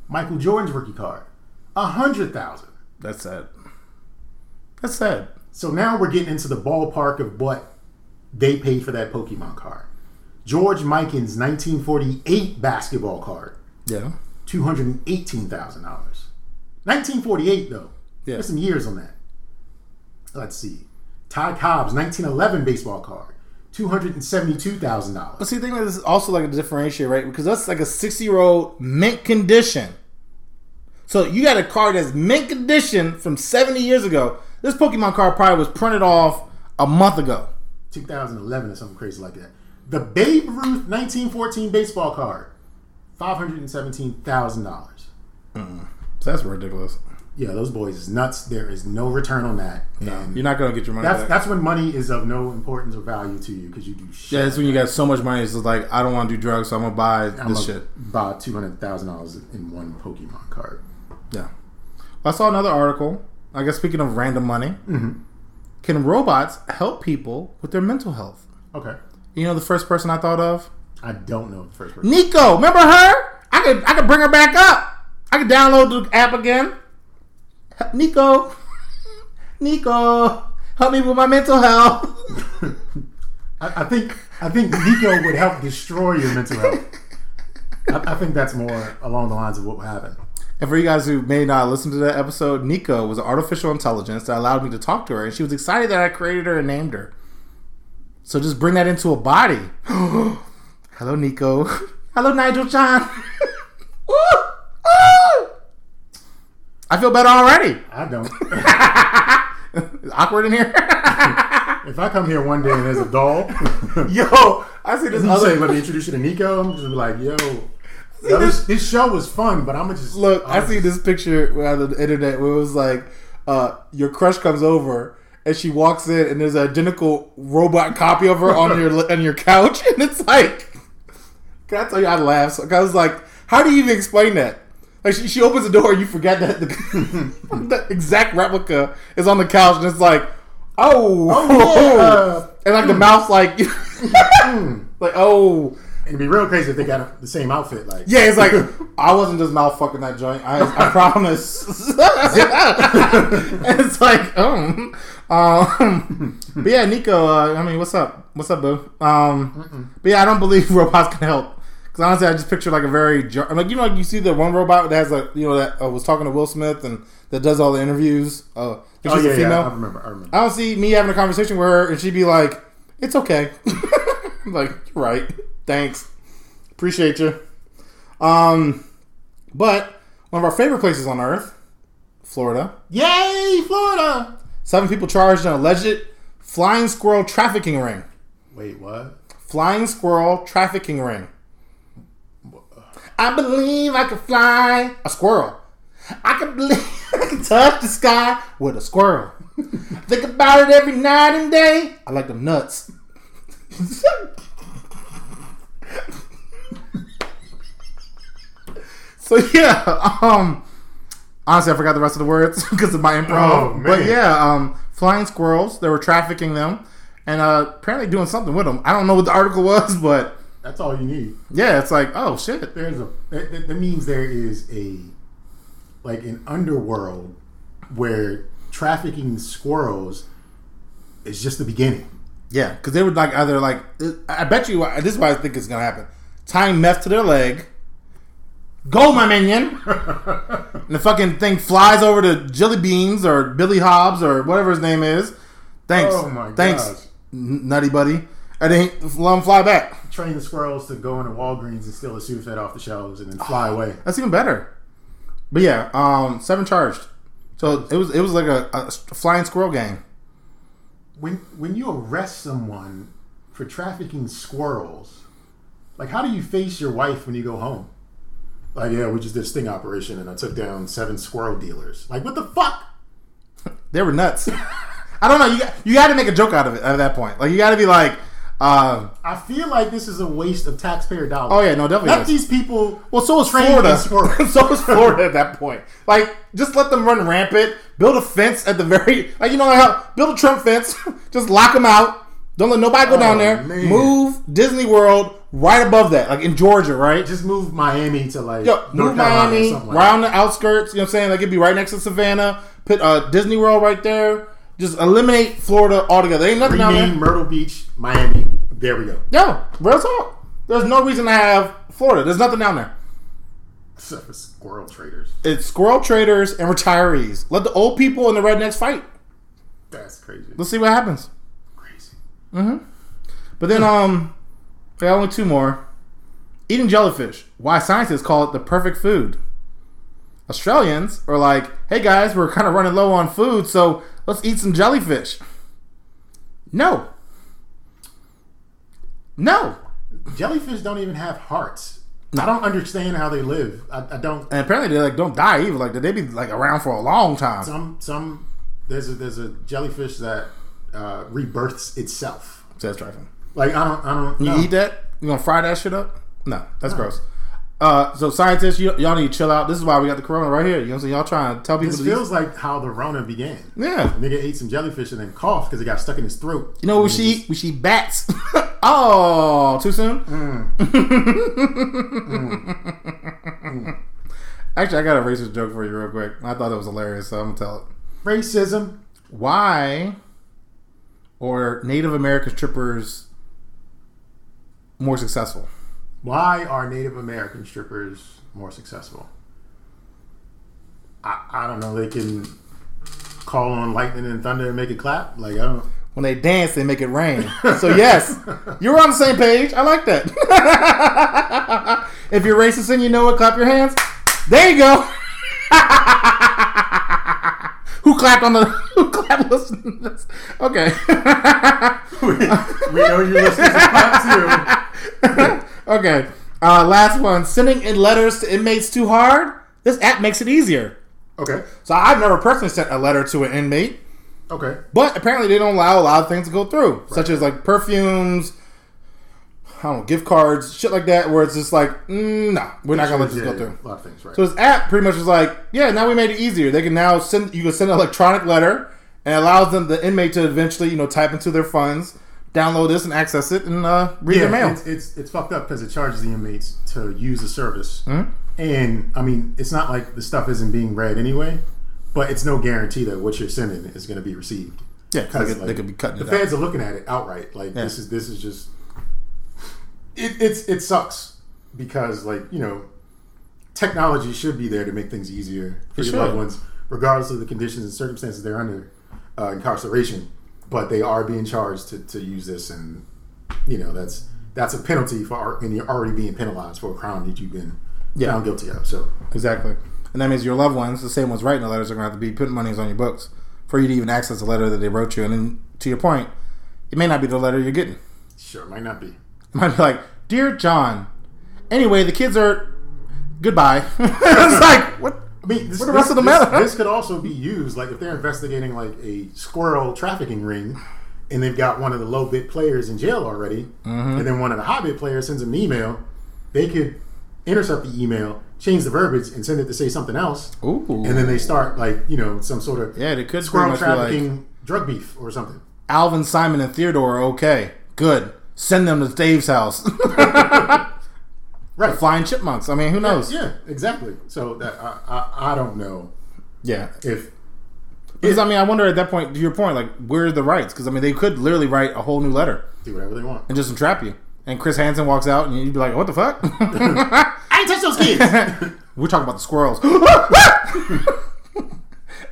[0.09, 1.23] Michael Jordan's rookie card,
[1.77, 2.69] a hundred thousand.
[3.01, 3.49] That's sad.
[4.81, 5.29] That's sad.
[5.53, 7.73] So now we're getting into the ballpark of what
[8.33, 9.85] they paid for that Pokemon card.
[10.45, 14.13] George Mikan's 1948 basketball card, Yeah.
[14.47, 16.27] two hundred and eighteen thousand dollars.
[16.85, 17.91] Nineteen forty eight though.
[18.27, 18.35] Yeah.
[18.35, 19.15] There's some years on that.
[20.35, 20.81] Let's see.
[21.29, 23.35] Ty Cobb's nineteen eleven baseball card,
[23.73, 25.37] two hundred and seventy two thousand dollars.
[25.39, 27.25] But see, the thing is, also like a differentiator, right?
[27.25, 29.95] Because that's like a sixty-year-old mint condition.
[31.07, 34.39] So you got a card that's mint condition from seventy years ago.
[34.63, 36.43] This Pokemon card probably was printed off
[36.79, 37.49] a month ago.
[37.93, 39.51] 2011 or something crazy like that.
[39.87, 42.47] The Babe Ruth 1914 baseball card,
[43.19, 45.07] five hundred and seventeen thousand dollars.
[45.55, 46.99] So that's ridiculous.
[47.37, 48.45] Yeah, those boys is nuts.
[48.45, 49.85] There is no return on that.
[50.01, 51.29] And You're not gonna get your money that's back.
[51.29, 54.33] that's when money is of no importance or value to you because you do shit.
[54.33, 55.43] yeah, that's when you got so much money.
[55.43, 57.67] It's just like I don't want to do drugs, so I'm gonna buy I'm this
[57.67, 58.13] gonna shit.
[58.13, 60.83] buy two hundred thousand dollars in one Pokemon card.
[61.33, 61.49] Yeah.
[62.25, 63.23] I saw another article.
[63.53, 65.13] I guess speaking of random money, mm-hmm.
[65.83, 68.47] can robots help people with their mental health?
[68.75, 68.95] Okay,
[69.35, 70.71] You know, the first person I thought of,
[71.03, 72.11] I don't know the first person.
[72.11, 72.55] Nico.
[72.55, 73.41] Remember her?
[73.53, 75.07] I could I could bring her back up.
[75.33, 76.75] I could download the app again.
[77.93, 78.55] Nico,
[79.61, 80.45] Nico,
[80.77, 82.09] help me with my mental health.
[83.61, 86.85] I, I think I think Nico would help destroy your mental health.
[87.89, 90.17] I, I think that's more along the lines of what happened.
[90.61, 93.73] And for you guys who may not listen to that episode, Nico was an artificial
[93.73, 96.47] intelligence that allowed me to talk to her, and she was excited that I created
[96.47, 97.13] her and named her.
[98.27, 99.61] So just bring that into a body.
[99.85, 101.65] Hello, Nico.
[102.15, 102.65] Hello, Nigel.
[102.65, 102.71] Woo!
[104.09, 105.49] Woo!
[106.91, 107.83] I feel better already.
[107.93, 108.31] I don't.
[110.15, 110.73] Awkward in here.
[111.87, 113.51] if I come here one day and there's a doll,
[114.09, 115.57] Yo, I see this say, other.
[115.57, 117.37] "Let me introduce you to Nico." I'm just be like, "Yo."
[118.23, 121.67] This, this show was fun, but I'm gonna just Look, I I'm see this picture
[121.67, 123.05] on the internet where it was like,
[123.47, 128.29] uh, your crush comes over and she walks in and there's an identical robot copy
[128.29, 130.73] of her on your on your couch, and it's like,
[131.69, 132.55] can I tell you I laughed?
[132.55, 133.15] So I was like,
[133.47, 134.61] how do you even explain that?
[135.03, 136.67] Like she, she opens the door, and you forget that the,
[137.69, 140.23] the exact replica is on the couch, and it's like,
[140.79, 142.47] oh, oh yeah.
[142.67, 142.99] and like the hmm.
[142.99, 144.85] mouth's like, hmm.
[145.01, 145.77] like oh,
[146.07, 147.87] It'd be real crazy if they got the same outfit.
[147.87, 148.29] Like, yeah.
[148.29, 148.53] It's like
[148.99, 150.45] I wasn't just mouth fucking that joint.
[150.45, 151.65] I, I promise.
[153.69, 154.95] it's like, um,
[155.31, 157.27] um, but yeah, Nico.
[157.27, 158.31] Uh, I mean, what's up?
[158.35, 158.91] What's up, boo?
[159.01, 161.61] Um, but yeah, I don't believe robots can help.
[161.85, 164.19] Because honestly, I just picture like a very jar- like you know like you see
[164.19, 166.83] the one robot that has like you know that uh, was talking to Will Smith
[166.83, 168.43] and that does all the interviews.
[168.57, 169.61] Uh, I oh she's yeah, a yeah.
[169.61, 170.03] I remember.
[170.05, 170.37] I remember.
[170.37, 172.61] I don't see me having a conversation with her and she'd be like,
[172.99, 173.53] "It's okay."
[174.45, 175.31] I'm like, "You're right.
[175.67, 176.11] Thanks.
[176.71, 177.41] Appreciate you."
[178.21, 178.85] Um,
[179.55, 180.01] but
[180.31, 181.55] one of our favorite places on earth,
[182.23, 182.75] Florida.
[182.91, 184.39] Yay, Florida!
[184.65, 186.03] Seven people charged in an alleged
[186.41, 188.05] flying squirrel trafficking ring.
[188.55, 189.19] Wait, what?
[189.39, 191.29] Flying squirrel trafficking ring.
[193.19, 195.61] I believe I can fly a squirrel.
[196.25, 196.79] I can believe
[197.15, 199.33] I can touch the sky with a squirrel.
[199.57, 201.95] Think about it every night and day.
[202.07, 202.91] I like them nuts.
[209.25, 209.83] so yeah,
[210.23, 210.63] um,
[211.47, 213.51] honestly, I forgot the rest of the words because of my improv.
[213.51, 213.83] Oh, man.
[213.83, 215.81] but yeah, um, flying squirrels.
[215.81, 216.85] They were trafficking them
[217.27, 218.81] and uh, apparently doing something with them.
[218.85, 221.35] I don't know what the article was, but That's all you need.
[221.51, 222.75] yeah, it's like, oh shit.
[222.75, 224.99] There's a that, that- that means there is a
[226.03, 227.35] like an underworld
[227.95, 230.27] where trafficking squirrels
[231.25, 232.07] is just the beginning.
[232.51, 233.83] Yeah, because they would like either like
[234.29, 236.07] I bet you this is why I think it's gonna happen.
[236.47, 237.67] Tying meth to their leg.
[238.89, 239.81] Go, my minion!
[239.87, 244.81] and the fucking thing flies over to Jelly Beans or Billy Hobbs or whatever his
[244.81, 245.35] name is.
[245.89, 247.05] Thanks, Oh my thanks, gosh.
[247.33, 248.29] nutty buddy.
[248.61, 250.11] And then let him fly back.
[250.11, 253.21] Train the squirrels to go into Walgreens and steal a the Sudafed off the shelves
[253.21, 253.97] and then fly away.
[254.05, 254.75] That's even better.
[255.51, 257.03] But yeah, um, seven charged.
[257.57, 260.03] So it was it was like a, a flying squirrel gang.
[261.21, 263.13] When when you arrest someone
[263.53, 265.23] for trafficking squirrels,
[265.97, 267.89] like how do you face your wife when you go home?
[268.75, 272.09] Like, yeah, we just did a sting operation and I took down seven squirrel dealers.
[272.11, 272.83] Like, what the fuck?
[273.93, 274.49] They were nuts.
[275.23, 275.47] I don't know.
[275.47, 277.39] You got, you got to make a joke out of it at that point.
[277.39, 278.19] Like you got to be like,
[278.61, 281.53] uh, I feel like this is a waste of taxpayer dollars.
[281.53, 282.11] oh yeah, no, definitely.
[282.11, 282.27] Let is.
[282.29, 283.03] these people.
[283.11, 283.97] Well, so is Florida.
[283.99, 285.83] so is Florida at that point.
[286.07, 287.77] Like, just let them run rampant.
[287.99, 290.97] Build a fence at the very, like you know, like how build a Trump fence.
[291.31, 292.24] just lock them out.
[292.57, 293.63] Don't let nobody go down Oh, there.
[293.63, 293.87] man.
[293.87, 297.27] Move Disney World right above that, like in Georgia, right?
[297.27, 300.93] Just move Miami to like Yo, North move Carolina Miami like around the outskirts.
[300.93, 301.31] You know what I'm saying?
[301.31, 302.63] Like it'd be right next to Savannah.
[302.85, 304.49] Put uh, Disney World right there.
[304.79, 306.47] Just eliminate Florida altogether.
[306.47, 307.09] Ain't nothing down there.
[307.09, 308.45] Myrtle Beach, Miami.
[308.73, 309.21] There we go.
[309.33, 310.45] No, real talk.
[310.67, 312.25] There's no reason to have Florida.
[312.25, 312.95] There's nothing down there.
[313.95, 315.31] Except for squirrel traders.
[315.45, 317.47] It's squirrel traders and retirees.
[317.51, 319.05] Let the old people and the rednecks fight.
[319.91, 320.53] That's crazy.
[320.57, 321.31] Let's see what happens.
[322.55, 322.81] Crazy.
[323.59, 324.35] But then, um,
[324.99, 325.87] I got only two more.
[326.69, 327.45] Eating jellyfish.
[327.59, 329.39] Why scientists call it the perfect food.
[330.49, 334.59] Australians are like, hey guys, we're kind of running low on food, so let's eat
[334.59, 335.39] some jellyfish.
[336.73, 337.09] No.
[339.37, 339.77] No.
[340.37, 342.01] Jellyfish don't even have hearts.
[342.39, 343.85] I don't understand how they live.
[343.93, 344.51] I, I don't.
[344.51, 345.73] And apparently they like don't die either.
[345.73, 347.63] Like they be like around for a long time.
[347.65, 348.49] Some some
[348.89, 350.49] there's a there's a jellyfish that
[350.95, 352.65] uh, rebirths itself.
[352.79, 353.29] Says trifling.
[353.55, 354.41] Like I don't I don't.
[354.41, 354.61] You no.
[354.61, 355.05] eat that?
[355.21, 356.21] You gonna fry that shit up?
[356.47, 357.21] No, that's gross.
[357.81, 359.69] Uh, so scientists, y- y'all need to chill out.
[359.69, 360.79] This is why we got the corona right here.
[360.79, 361.13] You know what I'm saying?
[361.13, 363.59] Y'all trying to tell people This feels like how the Rona began.
[363.77, 364.15] Yeah.
[364.19, 366.79] Nigga ate some jellyfish and then coughed because it got stuck in his throat.
[366.81, 367.49] You know what we should eat?
[367.49, 368.31] We eat bats.
[368.83, 370.21] oh, too soon?
[374.77, 376.33] Actually, I got a racist joke for you real quick.
[376.43, 377.85] I thought that was hilarious, so I'm gonna tell it.
[378.25, 378.99] Racism.
[379.31, 380.15] Why
[381.45, 383.27] or Native American strippers
[384.99, 385.69] more successful?
[386.23, 389.29] Why are Native American strippers more successful?
[391.23, 391.95] I, I don't know.
[391.95, 392.47] They can
[393.45, 395.39] call on lightning and thunder and make it clap.
[395.39, 395.85] Like I don't.
[396.15, 397.51] When they dance, they make it rain.
[397.79, 398.39] So yes,
[398.81, 399.75] you're on the same page.
[399.75, 400.25] I like that.
[402.31, 403.95] if you're racist and you know it, clap your hands.
[404.49, 405.07] There you go.
[408.05, 408.65] who clapped on the?
[408.95, 409.51] Who clapped?
[409.51, 410.27] Listen to this.
[410.61, 410.93] Okay.
[412.23, 414.23] we know you listen to clap
[415.25, 415.67] too.
[415.91, 416.29] okay.
[416.63, 417.45] Uh, last one.
[417.45, 419.55] Sending in letters to inmates too hard.
[419.83, 420.99] This app makes it easier.
[421.39, 421.65] Okay.
[421.83, 424.01] So I've never personally sent a letter to an inmate.
[424.51, 424.79] Okay.
[424.93, 427.65] But apparently, they don't allow a lot of things to go through, such as like
[427.65, 428.53] perfumes,
[429.85, 433.09] don't know, gift cards, shit like that, where it's just like, mm, no, we're not
[433.09, 433.79] gonna let this Yeah, go yeah, through.
[433.85, 434.35] A lot of things, right?
[434.37, 436.71] So this app pretty much is like, yeah, now we made it easier.
[436.71, 438.91] They can now send you can send an electronic letter
[439.25, 442.19] and allows them the inmate to eventually, you know, type into their funds,
[442.53, 444.69] download this and access it and uh, read their mail.
[444.69, 448.23] It's, it's it's fucked up because it charges the inmates to use the service, Hmm?
[448.59, 451.59] and I mean it's not like the stuff isn't being read anyway,
[452.15, 454.83] but it's no guarantee that what you're sending is going to be received.
[455.13, 456.41] Yeah, 'cause they 'Cause, could- they could be cutting The it out.
[456.41, 457.83] feds are looking at it outright, like Yeah.
[457.85, 458.69] this is this is just
[460.17, 461.39] it, it's it sucks
[461.77, 462.85] because like you know
[463.75, 467.41] technology should be there to make things easier for It your loved ones, regardless of
[467.41, 468.91] the conditions and circumstances they're under
[469.39, 470.31] uh, incarceration.
[470.71, 473.05] But they are being charged to, to use this, and
[473.67, 477.27] you know that's that's a penalty for and you're already being penalized for a crime
[477.29, 477.79] that you've been
[478.15, 478.33] Yeah.
[478.33, 478.87] found guilty of.
[478.87, 479.77] So Exactly.
[480.13, 482.11] And that means your loved ones, the same ones writing the letters, are going to
[482.11, 483.31] have to be putting monies on your books
[483.67, 485.25] for you to even access the letter that they wrote you.
[485.25, 486.29] And then, to your point,
[486.93, 487.99] it may not be the letter you're getting.
[488.39, 489.17] sure, might not be.
[489.61, 491.07] Might be like, Dear John,
[491.71, 492.71] anyway, the kids are.
[493.41, 493.85] Goodbye.
[493.99, 495.21] it's like, what?
[495.43, 496.59] I mean, this, What the rest of the this, matter?
[496.63, 500.81] This could also be used, like if they're investigating like a squirrel trafficking ring,
[501.31, 504.19] and they've got one of the low bit players in jail already, Mm-hmm.
[504.19, 506.01] and then one of the high bit players sends them an email,
[506.53, 506.99] they could
[507.45, 510.87] intercept the email, change the verbiage, and send it to say something else, Ooh.
[510.89, 513.71] and then they start like you know some sort of Yeah, they could squirrel be
[513.73, 515.61] like- trafficking drug beef or something.
[515.91, 517.73] Alvin, Simon, and Theodore are okay.
[517.97, 518.33] Good.
[518.55, 519.89] Send them to Dave's house.
[521.77, 521.99] Right.
[521.99, 522.69] Flying chipmunks.
[522.69, 523.33] I mean, who knows?
[523.33, 524.15] Yeah, exactly.
[524.29, 526.13] So that I, I, I don't know
[526.63, 526.91] Yeah.
[527.03, 527.33] if
[528.21, 530.45] Because, I mean, I wonder at that point, to your point, like, where are the
[530.45, 530.73] rights?
[530.73, 533.43] Because, I mean, they could literally write a whole new letter do whatever they want.
[533.49, 534.15] and just entrap you.
[534.47, 536.39] And Chris Hansen walks out, and you'd be like, what the fuck?
[536.45, 538.21] I ain't touch those kids.
[538.97, 539.81] We're talking about the squirrels.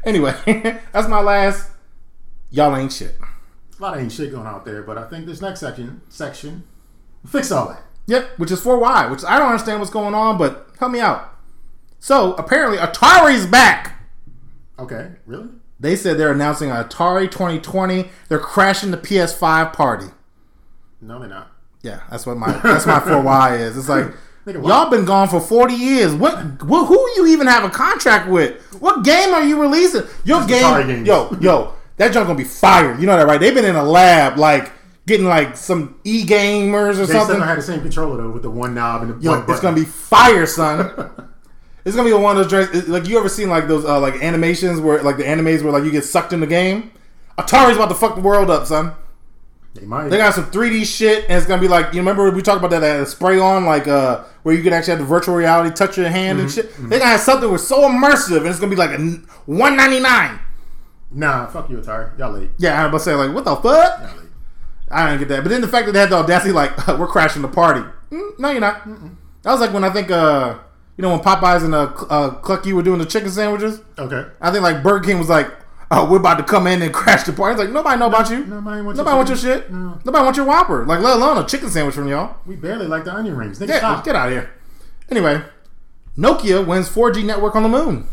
[0.05, 0.35] anyway,
[0.93, 1.69] that's my last.
[2.51, 3.17] Y'all ain't shit.
[3.83, 6.63] A lot of ain't shit going out there, but I think this next section section
[7.23, 7.83] will fix all that.
[8.07, 11.35] Yep, which is 4Y, which I don't understand what's going on, but help me out.
[11.99, 14.01] So, apparently, Atari's back.
[14.79, 15.49] Okay, really?
[15.81, 18.09] They said they're announcing an Atari 2020.
[18.29, 20.07] They're crashing the PS5 party.
[21.01, 21.51] No, they're not.
[21.83, 23.77] Yeah, that's what my that's my 4Y is.
[23.77, 24.13] It's like
[24.47, 26.15] y'all been gone for 40 years.
[26.15, 28.61] What, what who you even have a contract with?
[28.81, 30.03] What game are you releasing?
[30.25, 31.07] Your game, games.
[31.09, 33.01] yo, yo, that junk gonna be fired.
[33.01, 33.41] You know that, right?
[33.41, 34.73] They've been in a lab, like
[35.07, 37.39] getting like some e gamers or They something.
[37.39, 39.77] don't have the same controller though, with the one knob and the Yo, it's gonna
[39.77, 40.91] be fire, son.
[41.85, 42.89] it's gonna be one of those.
[42.89, 45.85] Like you ever seen like those uh, like animations where like the animes where like
[45.85, 46.93] you get sucked in the game?
[47.39, 48.93] Atari's about to fuck the world up, son.
[49.75, 50.09] They might.
[50.09, 52.71] They got some 3D shit, and it's gonna be like you remember we talked about
[52.71, 55.97] that, that spray on, like uh, where you can actually have the virtual reality touch
[55.97, 56.75] your hand and shit.
[56.77, 59.03] They gonna have something with so immersive, and it's gonna be like a
[59.47, 60.39] one ninety nine.
[61.15, 62.17] Nah, fuck you, Atari.
[62.19, 62.51] Y'all late.
[62.59, 63.65] Yeah, I'm about to say like what the fuck?
[64.01, 64.29] Y'all late.
[64.91, 67.07] I didn't get that, but then the fact that they had the audacity, like we're
[67.07, 67.81] crashing the party.
[68.11, 68.85] Mm, no, you're not.
[69.43, 70.59] That was like when I think uh,
[70.97, 73.81] you know when Popeyes and uh, uh, Clucky were doing the chicken sandwiches.
[73.99, 74.27] Okay.
[74.41, 75.51] I think like Burger King was like,
[75.91, 77.53] oh, we're about to come in and crash the party.
[77.55, 78.45] It's like nobody know about you.
[78.45, 79.71] Nobody wants Nobody wants your shit.
[79.73, 79.99] No.
[80.05, 80.85] Nobody wants your Whopper.
[80.85, 82.37] Like let alone a chicken sandwich from y'all.
[82.45, 83.59] We barely like the onion rings.
[83.59, 84.05] Nigga, Get, stop.
[84.05, 84.51] get out of here.
[85.11, 85.43] Anyway,
[86.19, 88.07] Nokia wins 4G network on the moon.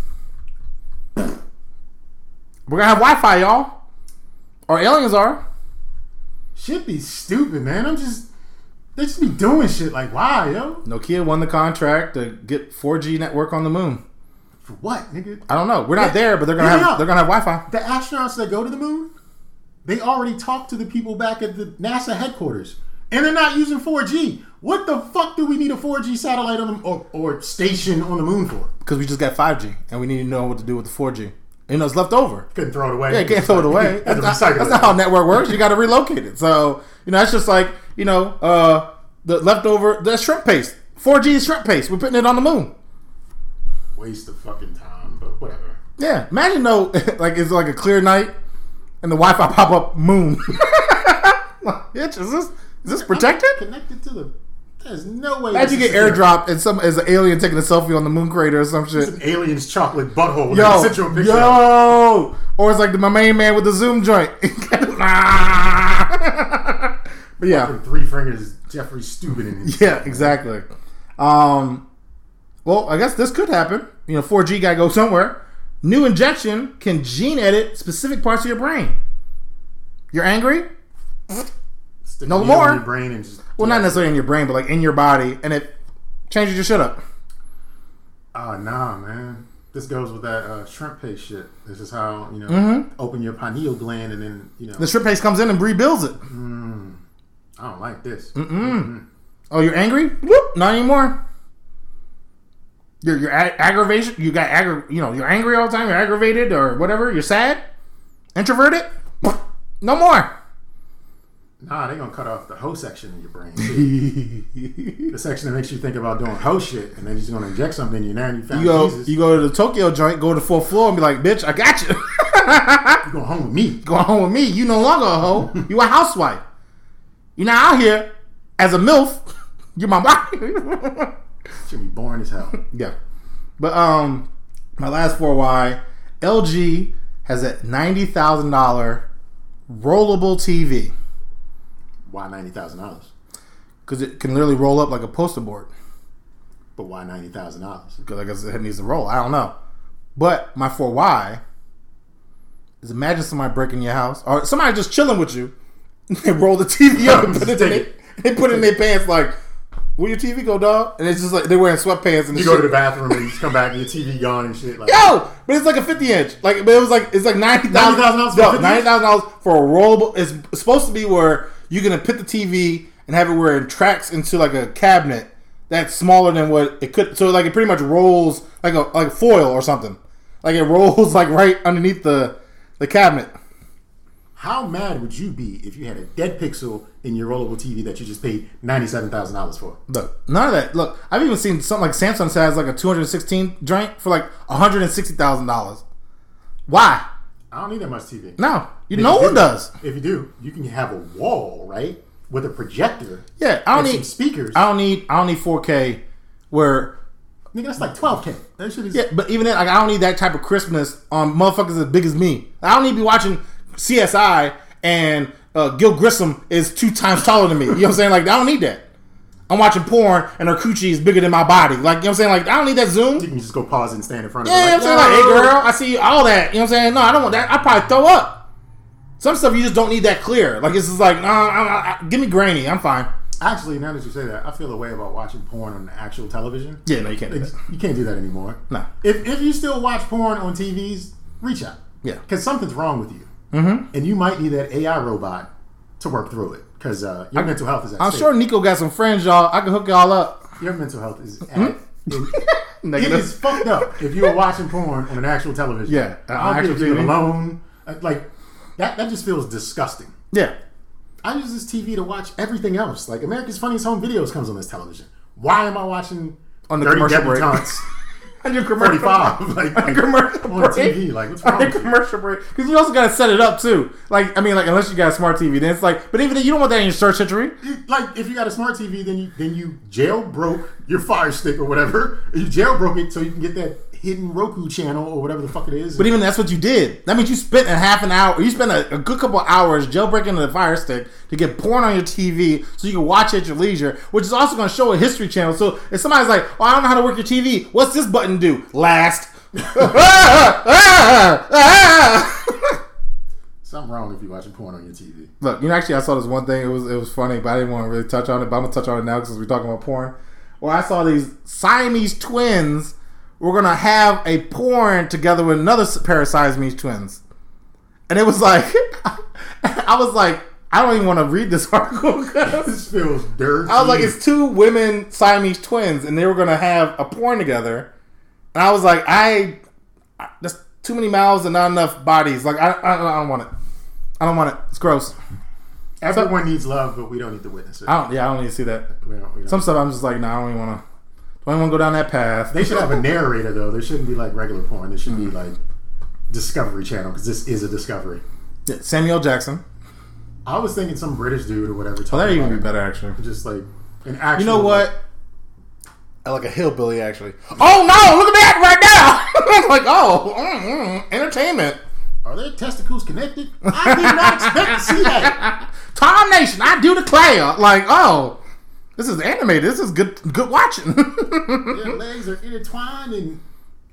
[2.70, 3.82] We're gonna have Wi-Fi, y'all.
[4.68, 5.48] Or aliens are.
[6.56, 7.86] Shit be stupid, man.
[7.86, 8.28] I'm just.
[8.96, 10.76] They just be doing shit like, why, yo?
[10.86, 14.04] Nokia won the contract to get 4G network on the moon.
[14.62, 15.42] For what, nigga?
[15.50, 15.84] I don't know.
[15.84, 16.14] We're not Yeah.
[16.14, 17.70] there, but they're gonna Yeah, have they're gonna have Wi-Fi.
[17.72, 19.12] The astronauts that go to the moon,
[19.86, 22.76] they already talked to the people back at the NASA headquarters,
[23.10, 24.44] and they're not using 4G.
[24.60, 28.18] What the fuck do we need a 4G satellite on the or, or station on
[28.18, 28.70] the moon for?
[28.80, 30.92] Because we just got 5G and we need to know what to do with the
[30.92, 31.32] 4G.
[31.70, 32.50] You know, it's left over.
[32.56, 33.14] Couldn't throw it away.
[33.14, 34.00] Yeah, you can't throw it away.
[34.06, 35.52] That's not, that's not how network works.
[35.52, 36.40] You got to relocate it.
[36.40, 38.96] So you know, that's just like you know, uh,
[39.26, 40.76] the leftover the shrimp paste.
[41.00, 41.90] 4G shrimp paste.
[41.92, 42.76] We're putting it on the moon.
[43.96, 45.78] Waste of fucking time, but whatever.
[45.98, 46.84] Yeah, imagine though,
[47.20, 48.32] like it's like a clear night
[49.02, 50.36] and the Wi-Fi pop up moon.
[51.94, 52.46] Bitch, is this
[52.84, 53.50] is this protected?
[53.58, 54.32] Connected to the.
[54.84, 55.52] There's no way.
[55.52, 58.10] Imagine you get is airdropped and some as an alien taking a selfie on the
[58.10, 59.04] moon crater or some shit.
[59.10, 60.56] It's an alien's chocolate butthole.
[60.56, 61.34] Yo, Yo, central picture.
[61.34, 64.32] yo, or it's like the, my main man with the zoom joint.
[67.40, 69.82] but yeah, And three fingers, Jeffrey Stupid in it.
[69.82, 70.62] yeah, exactly.
[71.18, 71.88] Um,
[72.66, 73.88] well, I guess this could happen.
[74.08, 75.46] You know, 4G gotta go somewhere.
[75.84, 78.96] New injection can gene edit specific parts of your brain.
[80.12, 80.64] You're angry?
[82.22, 82.70] No more.
[82.70, 83.42] In your brain and just.
[83.58, 85.76] Well, not necessarily in your brain, but like in your body, and it
[86.30, 87.02] changes your shit up.
[88.36, 89.48] Ah, nah, man.
[89.74, 91.46] This goes with that uh, shrimp paste shit.
[91.68, 92.94] This is how you know Mm-hmm.
[93.00, 96.04] open your pineal gland and then you know The shrimp paste comes in and rebuilds
[96.04, 96.14] it.
[96.16, 98.32] I don't like this.
[98.32, 99.08] Mm.
[99.52, 100.08] Oh, you're angry?
[100.10, 101.26] Whoop, not anymore.
[103.02, 104.16] You're you're ag- aggravation.
[104.18, 105.88] You got aggra- You know, you're angry all the time.
[105.88, 107.12] You're aggravated or whatever.
[107.12, 107.62] You're sad,
[108.36, 108.84] introverted.
[109.82, 110.39] No more.
[111.62, 113.54] Nah, they gonna cut off the hoe section in your brain.
[115.12, 117.74] the section that makes you think about doing hoe shit, and then he's gonna inject
[117.74, 118.14] something in you.
[118.14, 119.10] Now you found You go, Jesus.
[119.10, 121.44] you go to the Tokyo joint, go to the fourth floor, and be like, "Bitch,
[121.44, 121.90] I got you."
[123.08, 123.70] you going home with me?
[123.86, 124.44] Going home with me.
[124.44, 125.66] You no longer a hoe.
[125.68, 126.40] You a housewife.
[127.36, 128.14] You're not out here
[128.58, 129.20] as a milf.
[129.76, 131.14] You're my wife.
[131.70, 132.52] Should be boring as hell.
[132.72, 132.94] Yeah.
[133.60, 134.32] But um
[134.78, 135.80] my last four Y,
[136.22, 136.94] LG
[137.24, 139.10] has a ninety thousand dollar
[139.72, 140.94] rollable TV.
[142.12, 143.12] Why ninety thousand dollars?
[143.86, 145.68] Because it can literally roll up like a poster board.
[146.76, 147.96] But why ninety thousand dollars?
[147.98, 149.08] Because I guess it needs to roll.
[149.08, 149.56] I don't know.
[150.16, 151.42] But my four why
[152.82, 155.54] is imagine somebody breaking your house or somebody just chilling with you.
[156.24, 158.00] They roll the TV up and put it in it.
[158.24, 159.32] they put it in their pants like,
[160.00, 160.96] where your TV go, dog?
[161.00, 162.62] And it's just like they're wearing sweatpants and You go shit.
[162.62, 164.80] to the bathroom and you just come back and your TV gone and shit.
[164.80, 166.36] Like, Yo, but it's like a fifty inch.
[166.42, 169.24] Like, but it was like it's like ninety thousand $90,000 for No, ninety thousand dollars
[169.42, 170.18] for a rollable.
[170.18, 173.70] It's supposed to be where you're gonna put the TV and have it where it
[173.70, 175.28] tracks into like a cabinet
[175.68, 177.18] that's smaller than what it could.
[177.18, 179.98] So like it pretty much rolls like a like foil or something.
[180.44, 182.38] Like it rolls like right underneath the
[182.78, 183.30] the cabinet.
[184.40, 187.84] How mad would you be if you had a dead pixel in your rollable TV
[187.84, 189.76] that you just paid ninety seven thousand dollars for?
[189.90, 190.74] Look, none of that.
[190.74, 195.14] Look, I've even seen something like Samsung has like a 216 joint for like 160
[195.16, 195.84] thousand dollars.
[196.68, 197.06] Why?
[197.52, 198.40] I don't need that much TV.
[198.40, 199.74] No, you, no one do- does.
[199.84, 203.26] If you do, you can have a wall right with a projector.
[203.40, 204.52] Yeah, I don't and need speakers.
[204.56, 206.00] I don't need I don't need 4K
[206.50, 206.98] where
[207.54, 208.36] Nigga, that's like twelve k.
[208.56, 208.96] That shit is.
[208.96, 211.88] yeah, but even then like I don't need that type of crispness on motherfuckers as
[211.88, 212.48] big as me.
[212.62, 213.42] I don't need to be watching
[213.80, 214.54] CSI
[214.84, 217.66] and uh, Gil Grissom is two times taller than me.
[217.66, 218.12] You know what I'm saying?
[218.12, 218.82] Like I don't need that.
[219.50, 221.76] I'm watching porn and her coochie is bigger than my body.
[221.76, 222.30] Like you know what I'm saying?
[222.30, 223.16] Like I don't need that zoom.
[223.16, 224.82] You can just go pause and stand in front of Yeah, it.
[224.82, 225.26] you know what I'm saying?
[225.26, 226.54] Like, hey girl, I see all that.
[226.54, 226.94] You know what I'm saying?
[226.94, 227.50] No, I don't want that.
[227.50, 228.36] I probably throw up.
[229.18, 230.62] Some stuff you just don't need that clear.
[230.62, 232.68] Like it's just like, nah, I, I, give me grainy.
[232.68, 233.08] I'm fine.
[233.42, 236.28] Actually, now that you say that, I feel a way about watching porn on actual
[236.28, 236.82] television.
[236.86, 237.54] Yeah, no, you can't do that.
[237.72, 238.58] You can't do that anymore.
[238.70, 238.86] No.
[239.04, 241.78] If, if you still watch porn on TVs, reach out.
[242.04, 242.16] Yeah.
[242.16, 243.28] Because something's wrong with you.
[243.52, 243.96] Mm-hmm.
[243.96, 245.52] And you might need that AI robot
[246.02, 246.64] to work through it.
[246.78, 248.20] Because uh, your mental health is at I'm stake.
[248.20, 249.50] sure Nico got some friends, y'all.
[249.54, 250.46] I can hook y'all up.
[250.62, 251.58] Your mental health is at.
[251.72, 251.76] it-
[252.08, 252.46] it
[252.84, 253.34] Negative.
[253.36, 255.94] fucked up if you were watching porn on an actual television.
[255.94, 257.62] Yeah, I don't care actual if you're alone.
[257.86, 258.30] Uh, Like,
[258.78, 260.08] that, that just feels disgusting.
[260.32, 260.56] Yeah.
[261.24, 263.10] I use this TV to watch everything else.
[263.10, 265.08] Like America's Funniest Home Videos comes on this television.
[265.36, 266.38] Why am I watching
[266.70, 267.42] On the 30 commercial break.
[268.46, 270.96] On your commercial 45 like, On your commercial on break.
[270.96, 271.12] TV?
[271.12, 272.40] Like what's wrong On your commercial break.
[272.50, 273.92] Because you also got to set it up, too.
[274.10, 276.36] Like, I mean, like, unless you got a smart TV, then it's like, but even
[276.36, 277.52] then, you don't want that in your search history.
[277.88, 281.58] Like if you got a smart TV, then you then you jailbroke your Fire Stick
[281.60, 282.24] or whatever.
[282.34, 285.68] You jailbroke it so you can get that hidden Roku channel or whatever the fuck
[285.68, 285.98] it is.
[285.98, 287.06] But even that's what you did.
[287.06, 289.48] That means you spent a half an hour, you spent a, a good couple of
[289.48, 293.34] hours jailbreaking the Fire Stick to get porn on your TV so you can watch
[293.34, 295.54] it at your leisure, which is also going to show a history channel.
[295.54, 298.06] So if somebody's like, oh, I don't know how to work your TV, what's this
[298.06, 298.66] button do?
[298.74, 299.30] Last.
[303.64, 305.28] Something wrong if you're watching porn on your TV.
[305.42, 306.64] Look, you know, actually, I saw this one thing.
[306.64, 308.46] It was it was funny, but I didn't want to really touch on it.
[308.46, 310.16] But I'm gonna touch on it now because we're talking about porn.
[310.60, 312.96] Well, I saw these Siamese twins
[313.40, 317.22] were gonna have a porn together with another pair of Siamese twins,
[318.10, 318.66] and it was like,
[319.64, 320.42] I was like,
[320.72, 322.24] I don't even want to read this article.
[322.24, 323.72] This feels dirty.
[323.72, 327.40] I was like, it's two women Siamese twins, and they were gonna have a porn
[327.40, 327.94] together,
[328.54, 329.60] and I was like, I,
[330.42, 332.46] that's too many mouths and not enough bodies.
[332.46, 333.48] Like I, I, I don't want it.
[334.20, 334.60] I don't want it.
[334.70, 335.16] It's gross.
[336.02, 337.90] everyone needs love, but we don't need to witness it.
[337.90, 338.14] I don't.
[338.14, 339.06] Yeah, I don't need to see that.
[339.06, 339.50] We don't, we don't.
[339.50, 340.89] Some stuff I'm just like, nah, I don't even want to.
[341.46, 342.54] Don't want to go down that path.
[342.54, 343.72] They should have a narrator though.
[343.72, 344.90] There shouldn't be like regular porn.
[344.90, 345.54] There should be like
[346.32, 348.22] Discovery Channel because this is a Discovery.
[348.68, 349.64] Yeah, Samuel Jackson.
[350.46, 352.04] I was thinking some British dude or whatever.
[352.12, 353.14] Oh, that'd even be better actually.
[353.24, 353.64] Just like
[354.06, 354.40] an actual.
[354.40, 354.94] You know what?
[356.26, 357.34] I like a hillbilly actually.
[357.52, 358.18] Oh no!
[358.18, 359.68] Look at that right now.
[359.70, 361.78] like oh, mm, mm, entertainment.
[362.26, 363.50] Are their testicles connected?
[363.64, 365.74] I did not expect to see that.
[365.96, 367.56] Tom Nation, I do declare.
[367.58, 368.40] Like oh,
[369.00, 369.64] this is animated.
[369.64, 370.20] This is good.
[370.34, 370.92] Good watching.
[370.94, 373.40] Their legs are intertwined, and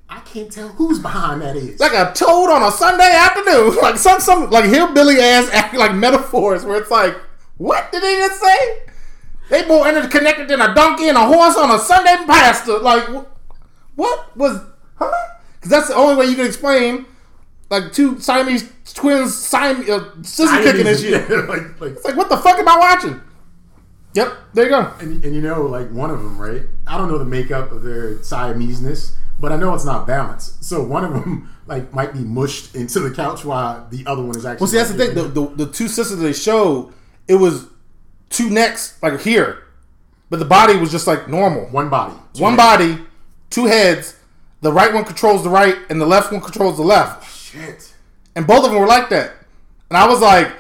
[0.09, 1.79] I can't tell who's behind that is.
[1.79, 3.77] like a toad on a Sunday afternoon.
[3.83, 7.15] Like some some like hillbilly ass acting like metaphors where it's like,
[7.57, 8.79] what did he just say?
[9.49, 12.79] They more interconnected than a donkey and a horse on a Sunday pastor.
[12.81, 13.27] Like, wh-
[13.97, 14.61] what was?
[14.97, 15.13] Huh?
[15.55, 17.07] Because that's the only way you can explain
[17.71, 21.29] like two Siamese twins, Siam, uh, scissor kicking shit.
[21.31, 23.21] Yeah, like, like It's like, what the fuck am I watching?
[24.17, 24.93] Yep, there you go.
[24.99, 26.63] And, and you know, like one of them, right?
[26.87, 30.65] I don't know the makeup of their Siameseness, but I know it's not balanced.
[30.65, 34.35] So one of them, like, might be mushed into the couch while the other one
[34.35, 34.63] is actually.
[34.63, 35.15] Well, see, that's the thing.
[35.15, 36.95] The, the, the two sisters they showed,
[37.29, 37.69] it was
[38.31, 39.65] two necks, like here,
[40.31, 41.67] but the body was just like normal.
[41.67, 42.15] one body.
[42.39, 42.99] One body,
[43.51, 44.17] two heads.
[44.63, 47.31] The right one controls the right, and the left one controls the left.
[47.31, 47.93] Shit.
[48.35, 49.35] And both of them were like that.
[49.91, 50.53] And I was like, I,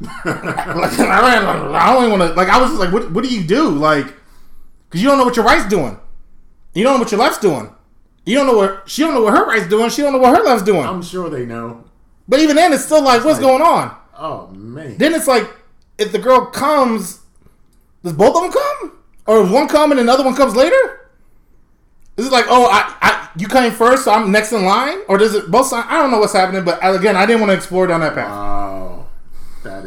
[0.00, 2.36] like, I don't even want to.
[2.36, 3.68] Like, I was just like, what, what do you do?
[3.68, 4.06] Like,
[4.88, 5.98] because you don't know what your right's doing.
[6.74, 7.74] You don't know what your left's doing.
[8.24, 9.88] You don't know what she don't know what her right's doing.
[9.90, 10.84] She don't know what her left's doing.
[10.84, 11.84] I'm sure they know.
[12.28, 13.96] but even then, it's still like, what's going on?
[14.16, 14.98] Oh man.
[14.98, 15.48] Then it's like,
[15.96, 17.20] if the girl comes,
[18.02, 21.08] does both of them come, or if one come and another one comes later?
[22.16, 25.18] Is it like, oh, I, I you came first, so I'm next in line, or
[25.18, 25.86] does it both sides?
[25.88, 28.14] I don't know what's happening, but uh, again, I didn't want to explore down that
[28.14, 28.28] path.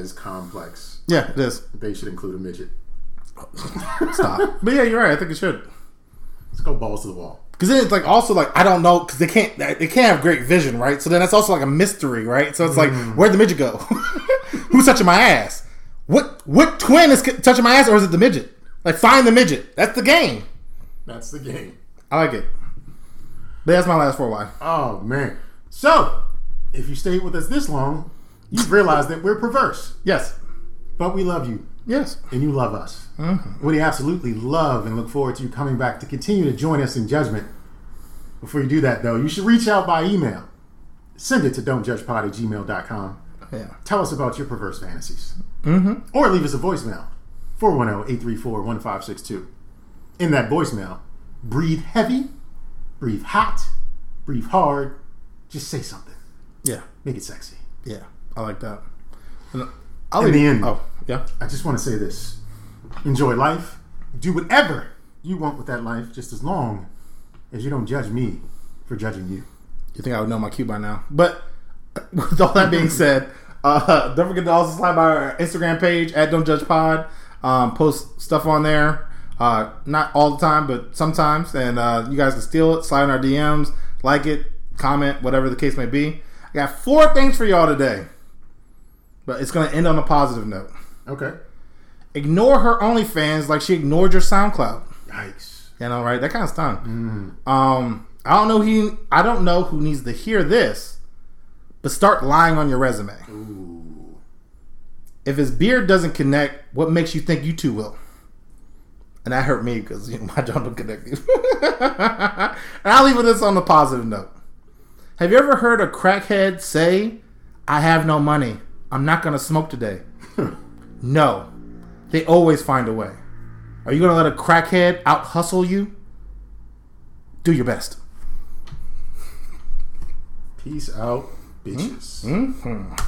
[0.02, 1.02] Is complex.
[1.08, 1.62] Yeah, it is.
[1.68, 2.70] They should include a midget.
[4.14, 4.60] Stop.
[4.64, 5.12] but yeah, you're right.
[5.12, 5.68] I think it should.
[6.52, 7.46] Let's go balls to the wall.
[7.52, 10.22] Because then it's like also like I don't know because they can't they can't have
[10.22, 11.00] great vision, right?
[11.00, 12.56] So then that's also like a mystery, right?
[12.56, 13.16] So it's like mm.
[13.16, 13.78] where'd the midget go?
[14.72, 15.68] Who's touching my ass?
[16.08, 18.58] What what twin is touching my ass, or is it the midget?
[18.84, 19.76] Like find the midget.
[19.76, 20.46] That's the game.
[21.06, 21.78] That's the game.
[22.10, 22.46] I like it.
[23.66, 24.50] But that's my last four why.
[24.60, 25.38] Oh man.
[25.70, 26.24] So,
[26.74, 28.11] if you stayed with us this long,
[28.52, 30.36] you've realized that we're perverse, Yes.
[30.98, 32.18] but we love you Yes.
[32.32, 33.08] and you love us.
[33.62, 36.96] We absolutely love and look forward to you coming back to continue to join us
[36.96, 37.48] in judgment.
[38.40, 40.46] Before you do that, though, you should reach out by email.
[41.16, 43.18] Send it to don'tjudgepod at gmail.com.
[43.54, 43.68] Yeah.
[43.84, 45.36] Tell us about your perverse fantasies.
[45.64, 46.16] Mm-hmm.
[46.18, 47.06] Or leave us a voicemail
[47.58, 49.48] 410 834 1562.
[50.20, 51.00] In that voicemail,
[51.44, 52.30] breathe heavy,
[53.00, 53.62] breathe hot,
[54.26, 54.96] breathe hard.
[55.50, 56.16] Just say something.
[56.64, 56.82] Yeah.
[57.06, 57.58] Make it sexy.
[57.86, 58.04] Yeah.
[58.36, 58.82] I like that.
[59.54, 59.68] And
[60.12, 61.26] I'll In the end- Oh, yeah.
[61.40, 62.38] I just want to say this
[63.06, 63.78] enjoy life,
[64.20, 64.88] do whatever
[65.24, 66.88] you want with that life, just as long
[67.52, 68.40] as you don't judge me
[68.86, 69.44] for judging you.
[69.96, 71.04] You think I would know my cue by now.
[71.10, 71.42] But
[72.14, 73.30] with all that being said,
[73.64, 77.08] uh, don't forget to also slide by our Instagram page at Don't Judge Pod.
[77.44, 79.08] Um, post stuff on there.
[79.40, 81.54] Uh, not all the time, but sometimes.
[81.56, 83.70] And uh, you guys can steal it, slide in our DMs,
[84.04, 84.46] like it,
[84.78, 86.22] comment, whatever the case may be.
[86.52, 88.06] I got four things for y'all today.
[89.26, 90.72] But it's going to end on a positive note.
[91.08, 91.34] Okay.
[92.14, 94.84] Ignore her OnlyFans like she ignored your SoundCloud.
[95.08, 95.70] Yikes.
[95.80, 96.20] You know, right?
[96.20, 97.38] That kind of stung.
[97.46, 98.62] Um, I don't know.
[98.62, 101.00] He, I don't know who needs to hear this,
[101.82, 103.16] but start lying on your resume.
[103.30, 104.18] Ooh.
[105.26, 107.98] If his beard doesn't connect, what makes you think you two will?
[109.24, 111.08] And that hurt me because you know, my job don't connect.
[111.08, 114.32] and I'll leave this on a positive note.
[115.18, 117.18] Have you ever heard a crackhead say,
[117.68, 118.58] "I have no money.
[118.92, 120.02] I'm not gonna smoke today"?
[121.02, 121.52] no,
[122.10, 123.12] they always find a way.
[123.86, 125.96] Are you gonna let a crackhead out hustle you?
[127.44, 127.98] Do your best.
[130.58, 131.30] Peace out,
[131.66, 132.24] bitches.
[132.26, 133.00] Mhm.